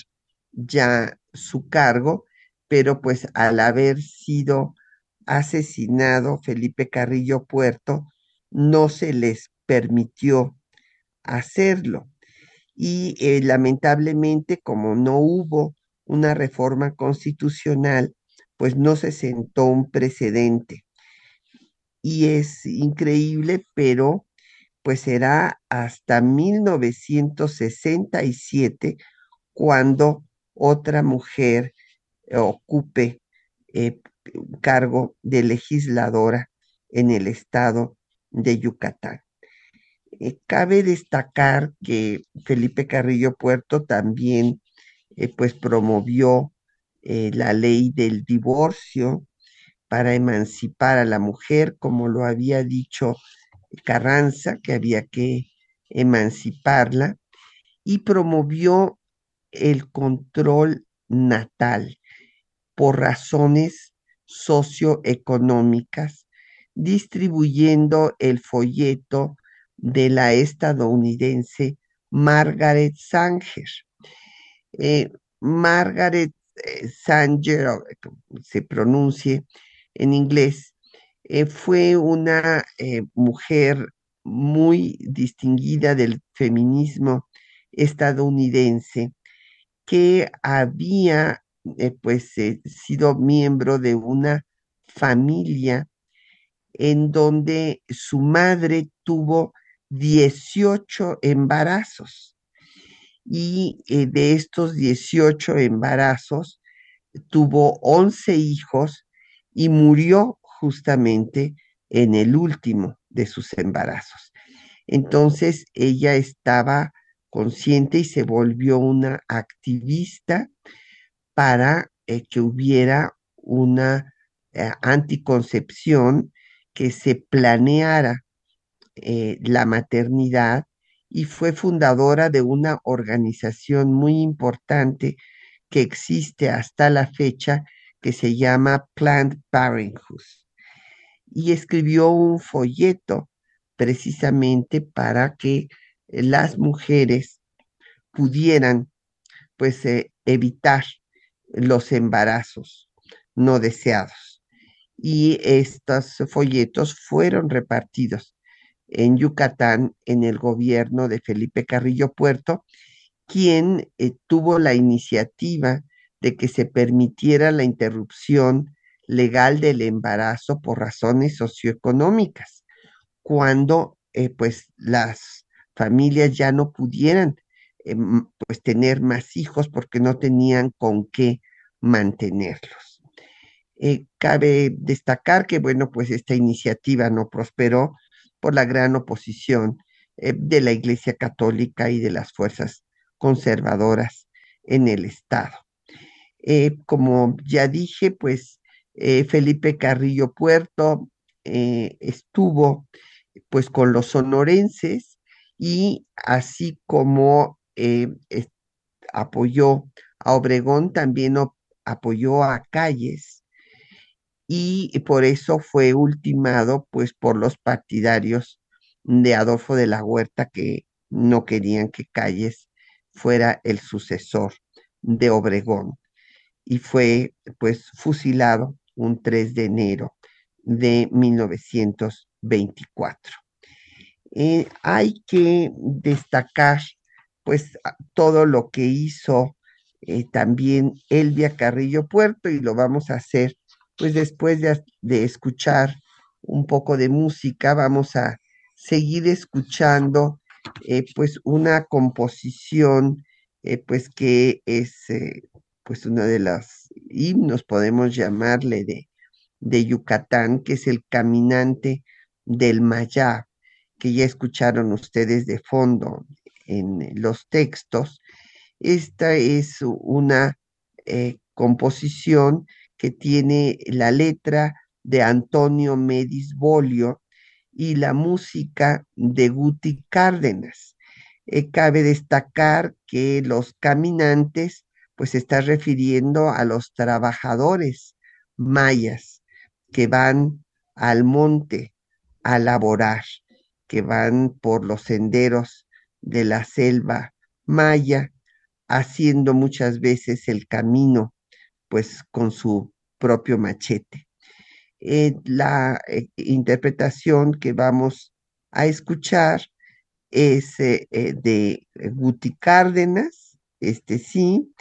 [0.53, 2.25] ya su cargo,
[2.69, 4.75] pero pues al haber sido
[5.27, 8.09] asesinado Felipe Carrillo Puerto,
[8.51, 10.57] no se les permitió
[11.23, 12.09] hacerlo.
[12.75, 18.15] Y eh, lamentablemente, como no hubo una reforma constitucional,
[18.57, 20.85] pues no se sentó un precedente.
[22.07, 24.27] Y es increíble, pero
[24.83, 28.99] pues será hasta 1967
[29.55, 31.73] cuando otra mujer
[32.31, 33.23] ocupe
[33.73, 34.03] eh,
[34.61, 36.51] cargo de legisladora
[36.91, 37.97] en el estado
[38.31, 39.23] de Yucatán.
[40.21, 44.61] Eh, cabe destacar que Felipe Carrillo Puerto también
[45.17, 46.53] eh, pues promovió
[47.01, 49.27] eh, la ley del divorcio
[49.89, 53.17] para emancipar a la mujer, como lo había dicho
[53.85, 55.47] Carranza, que había que
[55.89, 57.17] emanciparla,
[57.85, 58.99] y promovió
[59.53, 61.99] el control natal
[62.75, 66.27] por razones socioeconómicas,
[66.75, 69.37] distribuyendo el folleto
[69.77, 71.77] de la estadounidense
[72.11, 73.69] Margaret Sanger.
[74.73, 75.11] Eh,
[75.41, 77.69] Margaret eh, Sanger,
[78.43, 79.45] se pronuncie
[79.95, 80.75] en inglés,
[81.25, 82.65] eh, fue una
[83.15, 83.89] mujer
[84.25, 87.29] muy distinguida del feminismo
[87.73, 89.13] estadounidense
[89.87, 91.43] que había
[92.03, 92.35] pues
[92.65, 94.45] sido miembro de una
[94.87, 95.89] familia
[96.75, 99.55] en donde su madre tuvo
[99.91, 102.37] 18 embarazos.
[103.25, 106.61] Y eh, de estos 18 embarazos,
[107.29, 109.04] tuvo 11 hijos
[109.55, 111.55] y murió justamente
[111.89, 114.33] en el último de sus embarazos.
[114.87, 116.93] Entonces ella estaba
[117.31, 120.49] consciente y se volvió una activista
[121.35, 124.13] para eh, que hubiera una
[124.53, 126.33] eh, anticoncepción
[126.73, 128.25] que se planeara
[128.97, 130.65] eh, la maternidad
[131.09, 135.17] y fue fundadora de una organización muy importante
[135.71, 137.65] que existe hasta la fecha
[138.05, 140.21] que se llama Planned Parenthood.
[141.25, 143.31] Y escribió un folleto
[143.77, 145.69] precisamente para que
[146.09, 147.41] las mujeres
[148.13, 148.91] pudieran
[149.57, 150.85] pues eh, evitar
[151.49, 152.91] los embarazos
[153.35, 154.43] no deseados.
[154.99, 158.37] Y estos folletos fueron repartidos
[158.87, 162.67] en Yucatán en el gobierno de Felipe Carrillo Puerto
[163.27, 165.81] quien eh, tuvo la iniciativa
[166.25, 168.75] de que se permitiera la interrupción
[169.07, 172.65] legal del embarazo por razones socioeconómicas,
[173.21, 175.47] cuando eh, pues las
[175.77, 177.37] familias ya no pudieran
[177.85, 177.95] eh,
[178.39, 181.43] pues tener más hijos porque no tenían con qué
[181.83, 183.03] mantenerlos.
[183.77, 187.97] Eh, cabe destacar que, bueno, pues esta iniciativa no prosperó
[188.41, 189.77] por la gran oposición
[190.17, 192.83] de la Iglesia Católica y de las fuerzas
[193.19, 194.27] conservadoras
[194.63, 195.64] en el Estado.
[196.87, 198.61] Como ya dije, pues
[198.95, 201.09] Felipe Carrillo Puerto
[201.45, 202.87] estuvo
[203.49, 205.19] pues con los sonorenses
[205.59, 208.09] y así como eh,
[209.13, 209.85] apoyó
[210.19, 211.37] a Obregón, también
[211.85, 213.45] apoyó a Calles
[214.47, 218.61] y por eso fue ultimado pues por los partidarios
[219.03, 222.69] de Adolfo de la Huerta que no querían que Calles
[223.13, 224.55] fuera el sucesor
[225.03, 225.99] de Obregón
[226.65, 230.15] y fue pues fusilado un 3 de enero
[230.63, 233.33] de 1924.
[234.37, 236.81] Eh, hay que destacar
[237.45, 237.79] pues
[238.15, 239.57] todo lo que hizo
[240.01, 243.55] eh, también Elvia Carrillo Puerto y lo vamos a hacer
[243.97, 244.83] pues después de,
[245.25, 245.95] escuchar
[246.43, 248.39] un poco de música, vamos a
[248.75, 250.41] seguir escuchando
[250.85, 253.23] eh, pues una composición
[253.87, 255.07] pues que es
[255.85, 259.09] pues uno de los himnos, podemos llamarle, de,
[259.61, 262.05] de Yucatán, que es el caminante
[262.45, 263.47] del Mayá
[263.99, 266.27] que ya escucharon ustedes de fondo
[266.67, 268.21] en los textos.
[268.81, 270.59] Esta es una
[271.07, 272.67] eh, composición
[272.97, 277.23] que tiene la letra de Antonio Medis Bolio
[277.73, 280.97] y la música de Guti Cárdenas.
[281.47, 288.17] Eh, cabe destacar que los caminantes, pues se está refiriendo a los trabajadores
[288.57, 289.43] mayas
[289.93, 291.93] que van al monte
[292.43, 293.25] a laborar
[293.87, 295.87] que van por los senderos
[296.21, 297.35] de la selva
[297.65, 298.33] maya,
[298.89, 301.35] haciendo muchas veces el camino,
[301.89, 304.27] pues con su propio machete.
[305.01, 308.33] Eh, la eh, interpretación que vamos
[308.71, 309.63] a escuchar
[310.31, 314.75] es eh, de Guti Cárdenas, este sí,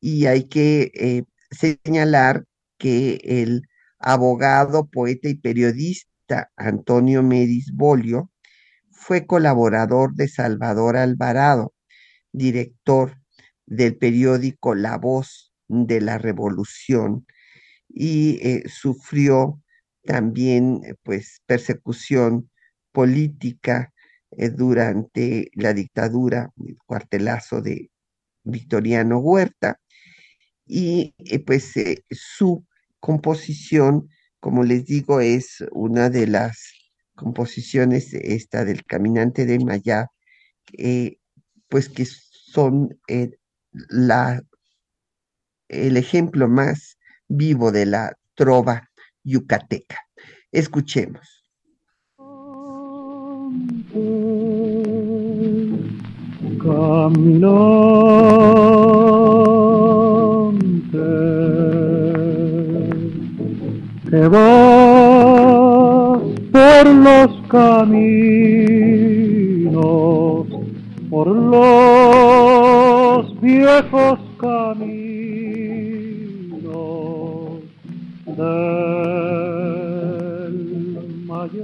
[0.00, 2.44] y hay que señalar
[2.78, 3.62] que el
[3.98, 8.30] abogado, poeta y periodista Antonio Medis Bolio
[8.90, 11.74] fue colaborador de Salvador Alvarado,
[12.32, 13.16] director
[13.66, 17.26] del periódico La Voz de la Revolución
[17.88, 19.62] y eh, sufrió
[20.04, 22.50] también eh, pues persecución
[22.92, 23.92] política
[24.32, 27.90] eh, durante la dictadura, el cuartelazo de
[28.44, 29.80] Victoriano Huerta
[30.72, 31.74] y pues
[32.10, 32.64] su
[33.00, 34.08] composición,
[34.38, 36.72] como les digo, es una de las
[37.16, 40.06] composiciones esta del caminante de Mayá,
[40.78, 41.18] eh,
[41.68, 43.32] pues que son eh,
[43.88, 44.42] la,
[45.68, 46.98] el ejemplo más
[47.28, 48.90] vivo de la trova
[49.22, 49.98] yucateca.
[50.52, 51.44] Escuchemos.
[60.90, 60.98] Que
[66.52, 67.96] por los caminos,
[71.08, 74.90] por los viejos caminos
[78.26, 78.34] del
[81.24, 81.60] Mayar,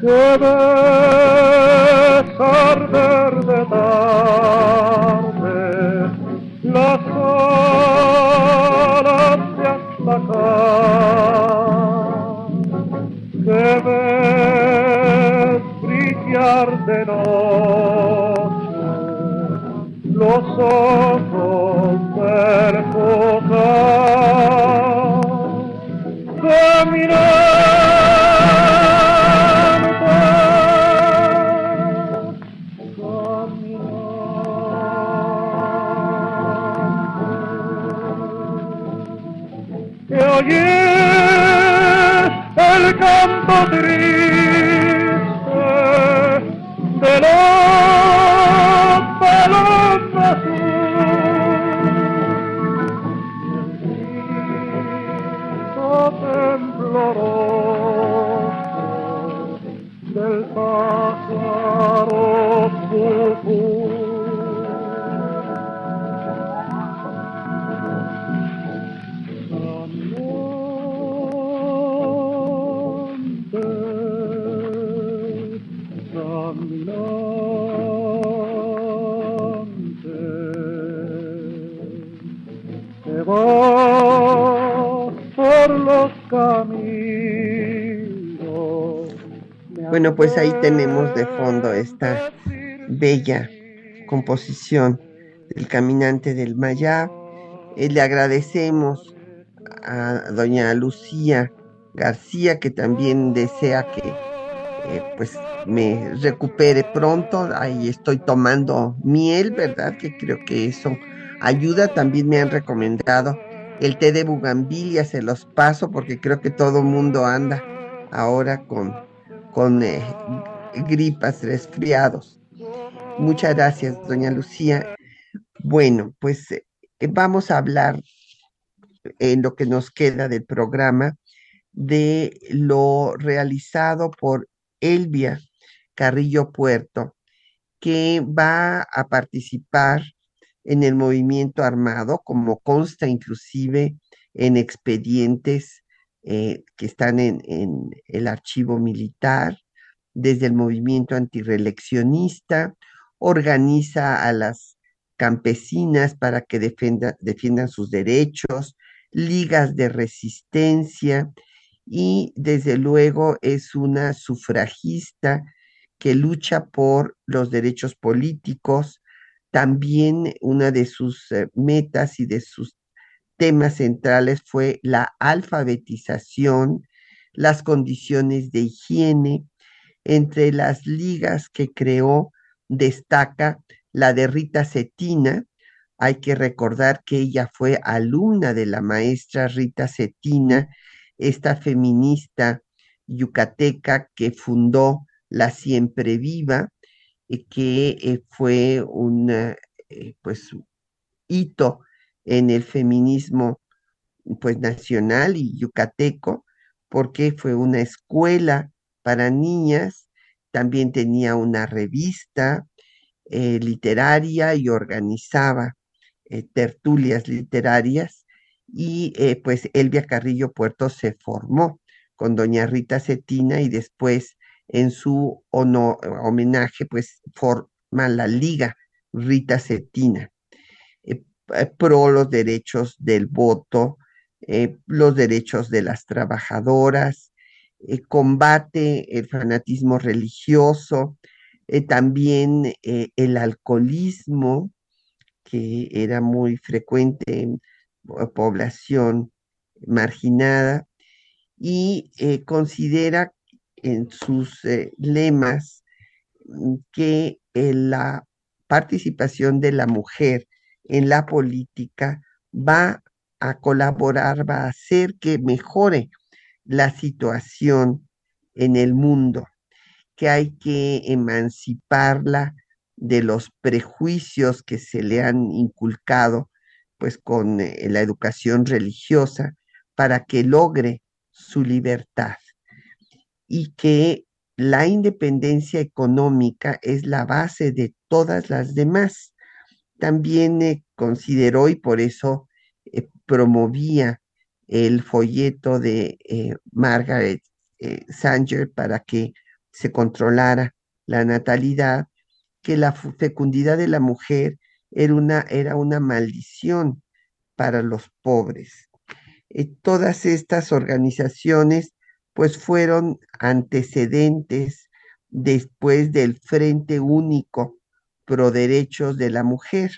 [0.00, 5.35] que ves arder de tarde
[6.72, 8.56] las alas
[9.58, 9.72] de
[13.44, 18.46] que ves brillar de noche
[20.12, 21.25] los ojos
[90.16, 92.32] pues ahí tenemos de fondo esta
[92.88, 93.50] bella
[94.06, 95.00] composición
[95.54, 97.10] del caminante del Mayab.
[97.76, 99.14] Eh, le agradecemos
[99.84, 101.52] a doña Lucía
[101.94, 107.48] García que también desea que eh, pues me recupere pronto.
[107.54, 109.96] Ahí estoy tomando miel, ¿verdad?
[109.98, 110.96] Que creo que eso
[111.40, 111.88] ayuda.
[111.88, 113.38] También me han recomendado
[113.80, 117.62] el té de bugambilia, se los paso porque creo que todo mundo anda
[118.10, 118.94] ahora con,
[119.56, 120.04] con eh,
[120.86, 122.38] gripas, resfriados.
[123.18, 124.94] Muchas gracias, doña Lucía.
[125.60, 126.66] Bueno, pues eh,
[127.08, 127.98] vamos a hablar
[129.18, 131.16] en lo que nos queda del programa
[131.72, 134.46] de lo realizado por
[134.80, 135.40] Elvia
[135.94, 137.16] Carrillo Puerto,
[137.80, 140.02] que va a participar
[140.64, 143.96] en el movimiento armado, como consta inclusive
[144.34, 145.82] en expedientes
[146.26, 149.58] eh, que están en, en, el archivo militar,
[150.12, 152.74] desde el movimiento antireeleccionista,
[153.18, 154.76] organiza a las
[155.16, 158.76] campesinas para que defiendan sus derechos,
[159.12, 161.32] ligas de resistencia
[161.86, 165.42] y desde luego es una sufragista
[165.98, 169.00] que lucha por los derechos políticos.
[169.50, 172.75] También una de sus eh, metas y de sus
[173.36, 176.82] temas centrales fue la alfabetización,
[177.32, 179.44] las condiciones de higiene.
[180.04, 182.32] Entre las ligas que creó
[182.68, 183.58] destaca
[183.92, 185.44] la de Rita Cetina.
[185.98, 190.68] Hay que recordar que ella fue alumna de la maestra Rita Cetina,
[191.18, 192.62] esta feminista
[193.06, 196.68] yucateca que fundó la Siempre Viva,
[197.28, 199.56] y que eh, fue un eh,
[200.22, 200.50] pues,
[201.28, 201.80] hito
[202.26, 203.60] en el feminismo
[204.40, 206.44] pues, nacional y yucateco,
[206.88, 208.70] porque fue una escuela
[209.02, 210.08] para niñas,
[210.50, 212.66] también tenía una revista
[213.26, 215.74] eh, literaria y organizaba
[216.54, 218.26] tertulias literarias
[218.66, 219.12] y
[219.44, 221.80] pues Elvia Carrillo Puerto se formó
[222.16, 224.36] con doña Rita Cetina y después
[224.68, 228.76] en su homenaje, pues forma la Liga
[229.12, 230.35] Rita Cetina, eh, eh,
[231.76, 233.98] pro los derechos del voto,
[234.40, 237.32] eh, los derechos de las trabajadoras,
[238.08, 241.18] combate el fanatismo religioso,
[241.88, 244.70] también el alcoholismo,
[245.44, 247.60] que era muy frecuente en
[248.34, 249.30] población
[249.86, 250.86] marginada,
[251.58, 252.10] y
[252.44, 253.32] considera
[253.86, 255.84] en sus eh, lemas
[256.44, 258.24] mm, que eh, la
[258.66, 260.46] participación de la mujer
[260.88, 262.22] en la política
[262.52, 263.02] va
[263.40, 266.10] a colaborar, va a hacer que mejore
[266.64, 268.08] la situación
[268.54, 269.46] en el mundo,
[270.16, 272.54] que hay que emanciparla
[272.96, 276.50] de los prejuicios que se le han inculcado
[276.98, 279.54] pues con eh, la educación religiosa
[279.94, 282.36] para que logre su libertad
[283.46, 284.24] y que
[284.56, 289.34] la independencia económica es la base de todas las demás.
[289.98, 292.48] También eh, consideró y por eso
[292.84, 294.20] eh, promovía
[294.68, 297.42] el folleto de eh, Margaret
[298.08, 299.34] Sanger para que
[299.70, 300.74] se controlara
[301.04, 302.06] la natalidad,
[302.62, 304.58] que la fecundidad de la mujer
[304.90, 307.02] era una, maldición
[307.54, 308.88] para los pobres.
[309.82, 311.92] todas estas organizaciones
[312.32, 314.88] pues fueron antecedentes
[315.28, 317.75] después del Frente Único
[318.26, 319.92] Pro Derechos de la Mujer.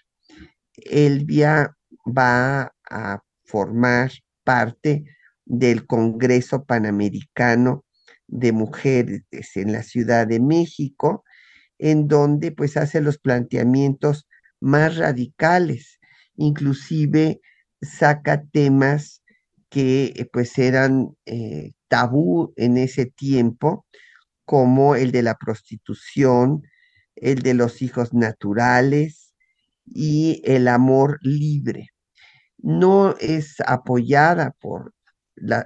[0.74, 1.76] Elvia
[2.06, 4.12] va a formar
[4.44, 5.04] parte
[5.44, 7.84] del Congreso Panamericano
[8.26, 9.24] de Mujeres
[9.56, 11.24] en la Ciudad de México,
[11.78, 14.28] en donde pues hace los planteamientos
[14.60, 15.98] más radicales,
[16.36, 17.40] inclusive
[17.80, 19.22] saca temas
[19.70, 23.86] que pues eran eh, tabú en ese tiempo,
[24.44, 26.62] como el de la prostitución,
[27.22, 29.34] el de los hijos naturales
[29.84, 31.90] y el amor libre.
[32.58, 34.94] No es apoyada por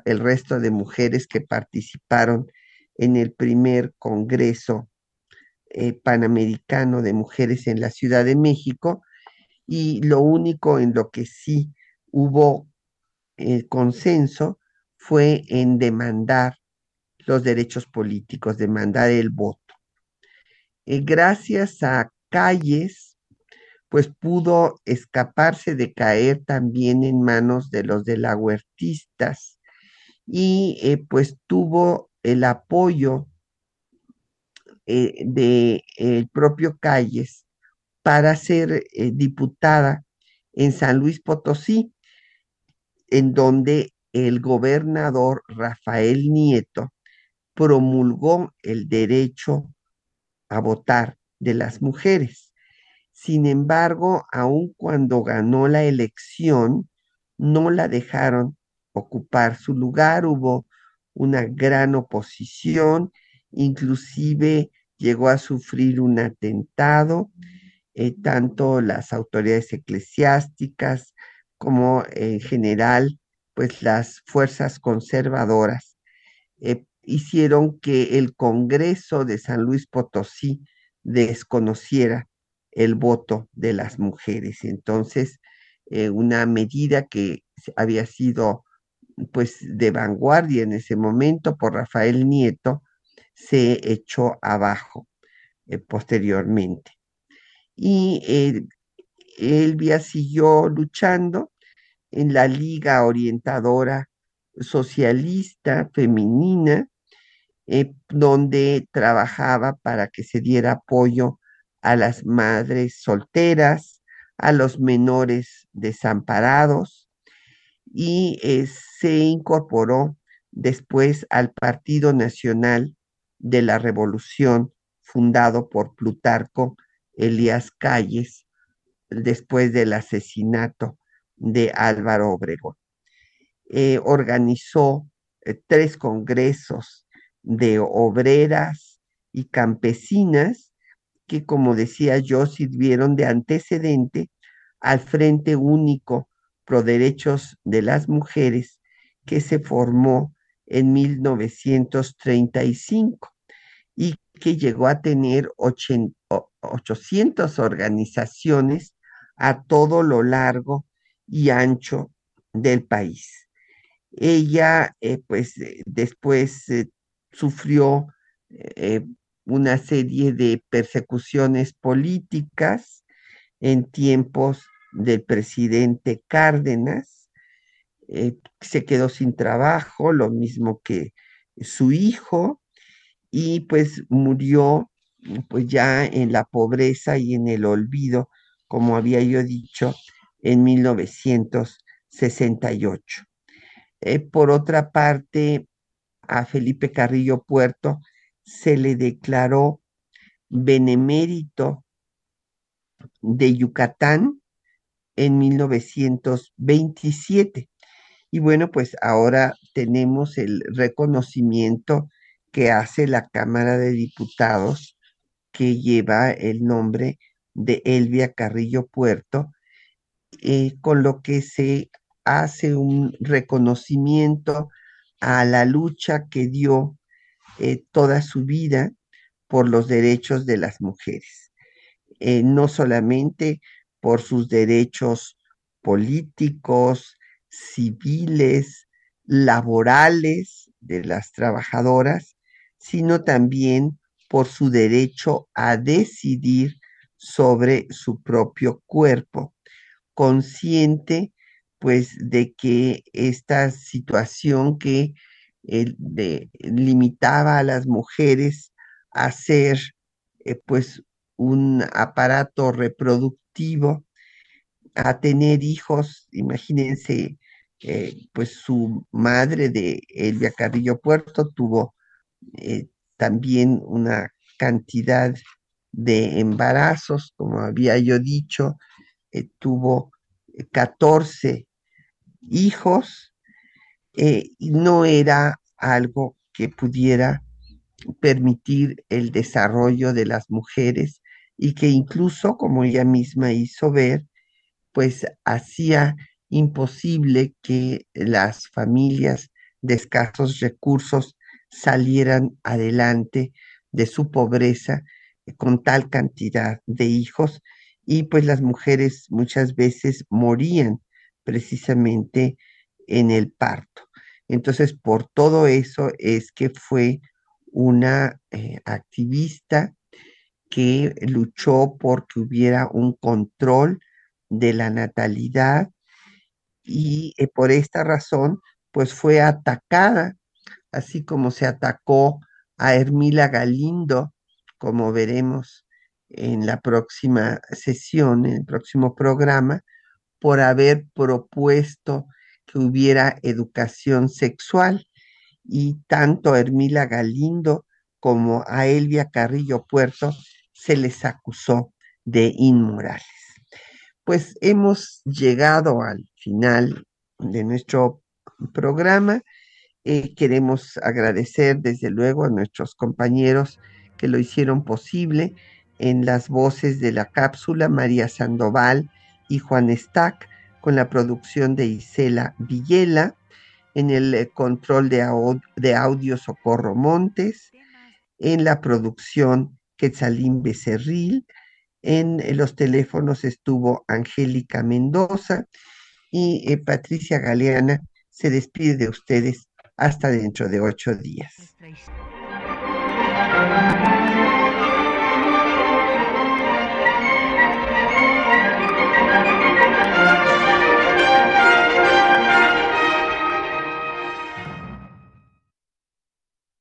[0.04, 2.46] el resto de mujeres que participaron
[2.96, 4.88] en el primer Congreso
[5.70, 9.02] eh, Panamericano de Mujeres en la Ciudad de México
[9.66, 11.72] y lo único en lo que sí
[12.10, 12.68] hubo
[13.38, 14.58] eh, consenso
[14.96, 16.58] fue en demandar
[17.26, 19.61] los derechos políticos, demandar el voto.
[20.86, 23.16] Eh, gracias a Calles,
[23.90, 29.58] pues pudo escaparse de caer también en manos de los de la huertistas
[30.26, 33.28] y eh, pues tuvo el apoyo
[34.86, 37.46] eh, de el propio Calles
[38.02, 40.04] para ser eh, diputada
[40.54, 41.94] en San Luis Potosí,
[43.08, 46.92] en donde el gobernador Rafael Nieto
[47.54, 49.64] promulgó el derecho
[50.52, 52.52] a votar de las mujeres.
[53.12, 56.88] Sin embargo, aun cuando ganó la elección,
[57.38, 58.56] no la dejaron
[58.92, 60.66] ocupar su lugar, hubo
[61.14, 63.12] una gran oposición,
[63.50, 67.30] inclusive llegó a sufrir un atentado,
[67.94, 71.14] eh, tanto las autoridades eclesiásticas
[71.58, 73.18] como en general,
[73.54, 75.96] pues las fuerzas conservadoras
[76.60, 80.62] eh, hicieron que el Congreso de San Luis Potosí
[81.02, 82.28] desconociera
[82.70, 84.64] el voto de las mujeres.
[84.64, 85.40] Entonces,
[85.86, 87.42] eh, una medida que
[87.76, 88.64] había sido
[89.32, 92.82] pues de vanguardia en ese momento por Rafael Nieto,
[93.34, 95.06] se echó abajo
[95.68, 96.92] eh, posteriormente.
[97.76, 98.62] Y eh,
[99.38, 101.52] Elvia siguió luchando
[102.10, 104.08] en la Liga Orientadora
[104.60, 106.88] Socialista Femenina,
[107.66, 111.38] eh, donde trabajaba para que se diera apoyo
[111.80, 114.02] a las madres solteras,
[114.38, 117.08] a los menores desamparados,
[117.94, 118.40] y
[119.00, 120.16] se incorporó
[120.50, 122.96] después al Partido Nacional
[123.38, 126.76] de la Revolución, fundado por Plutarco
[127.14, 128.46] Elías Calles,
[129.10, 130.98] después del asesinato
[131.36, 132.76] de Álvaro Obregón.
[133.68, 135.08] Eh, organizó
[135.44, 137.06] eh, tres congresos
[137.42, 139.00] de obreras
[139.32, 140.72] y campesinas
[141.26, 144.30] que, como decía yo, sirvieron de antecedente
[144.80, 146.28] al Frente Único
[146.64, 148.80] Pro Derechos de las Mujeres
[149.24, 150.34] que se formó
[150.66, 153.32] en 1935
[153.96, 158.94] y que llegó a tener 800 organizaciones
[159.36, 160.86] a todo lo largo
[161.26, 162.10] y ancho
[162.52, 163.48] del país.
[164.12, 166.88] Ella, eh, pues, eh, después eh,
[167.32, 168.06] sufrió
[169.44, 173.04] una serie de persecuciones políticas
[173.60, 177.30] en tiempos del presidente Cárdenas,
[178.60, 181.14] se quedó sin trabajo, lo mismo que
[181.60, 182.60] su hijo,
[183.30, 184.90] y pues murió
[185.48, 188.28] pues ya en la pobreza y en el olvido,
[188.66, 189.94] como había yo dicho,
[190.42, 193.24] en 1968.
[194.00, 195.68] Eh, por otra parte,
[196.32, 198.00] a Felipe Carrillo Puerto
[198.42, 199.80] se le declaró
[200.48, 201.84] benemérito
[203.20, 204.40] de Yucatán
[205.16, 207.68] en 1927.
[208.30, 212.08] Y bueno, pues ahora tenemos el reconocimiento
[212.50, 214.96] que hace la Cámara de Diputados
[215.52, 217.18] que lleva el nombre
[217.54, 219.50] de Elvia Carrillo Puerto,
[220.40, 221.90] eh, con lo que se
[222.24, 224.70] hace un reconocimiento
[225.22, 226.98] a la lucha que dio
[227.60, 228.90] eh, toda su vida
[229.46, 231.52] por los derechos de las mujeres,
[232.18, 233.60] eh, no solamente
[234.00, 235.38] por sus derechos
[235.80, 237.16] políticos,
[237.48, 238.88] civiles,
[239.24, 242.36] laborales de las trabajadoras,
[242.78, 246.80] sino también por su derecho a decidir
[247.16, 249.54] sobre su propio cuerpo,
[250.14, 251.32] consciente
[251.82, 255.14] pues de que esta situación que
[255.64, 255.96] eh,
[256.60, 258.72] limitaba a las mujeres
[259.10, 259.80] a ser
[260.44, 261.02] eh, pues
[261.36, 264.04] un aparato reproductivo
[264.94, 267.36] a tener hijos, imagínense,
[267.80, 271.96] eh, pues su madre de Elvia Carrillo Puerto tuvo
[273.16, 275.34] también una cantidad
[275.90, 278.76] de embarazos, como había yo dicho,
[279.58, 280.12] tuvo
[280.70, 281.66] 14
[282.48, 283.32] hijos,
[284.14, 287.42] y no era algo que pudiera
[288.20, 291.22] permitir el desarrollo de las mujeres
[291.56, 294.26] y que incluso, como ella misma hizo ver,
[294.92, 296.16] pues hacía
[296.50, 301.36] imposible que las familias de escasos recursos
[301.70, 303.52] salieran adelante
[303.90, 305.02] de su pobreza
[305.56, 307.62] con tal cantidad de hijos
[308.04, 311.00] y pues las mujeres muchas veces morían
[311.44, 312.56] precisamente
[313.06, 314.08] en el parto.
[314.48, 317.20] Entonces, por todo eso es que fue
[317.66, 319.94] una eh, activista
[320.70, 324.00] que luchó por que hubiera un control
[324.48, 325.90] de la natalidad
[326.82, 330.36] y eh, por esta razón pues fue atacada,
[330.92, 332.40] así como se atacó
[332.76, 334.34] a Hermila Galindo
[334.78, 335.86] como veremos
[336.28, 339.80] en la próxima sesión, en el próximo programa,
[340.42, 342.26] por haber propuesto
[342.66, 345.06] que hubiera educación sexual
[345.64, 347.86] y tanto a Hermila Galindo
[348.18, 350.34] como a Elvia Carrillo Puerto
[350.72, 353.22] se les acusó de inmorales.
[354.24, 357.06] Pues hemos llegado al final
[357.38, 358.20] de nuestro
[358.74, 359.42] programa.
[360.02, 363.78] Eh, queremos agradecer desde luego a nuestros compañeros
[364.16, 365.54] que lo hicieron posible
[366.00, 369.08] en las voces de la cápsula María Sandoval
[369.52, 370.48] y Juan Stack
[370.80, 373.36] con la producción de Isela Villela,
[373.94, 375.28] en el eh, control de,
[375.76, 377.70] de audio Socorro Montes,
[378.38, 381.44] en la producción Quetzalín Becerril,
[382.00, 385.66] en eh, los teléfonos estuvo Angélica Mendoza
[386.30, 388.00] y eh, Patricia Galeana
[388.30, 391.52] se despide de ustedes hasta dentro de ocho días.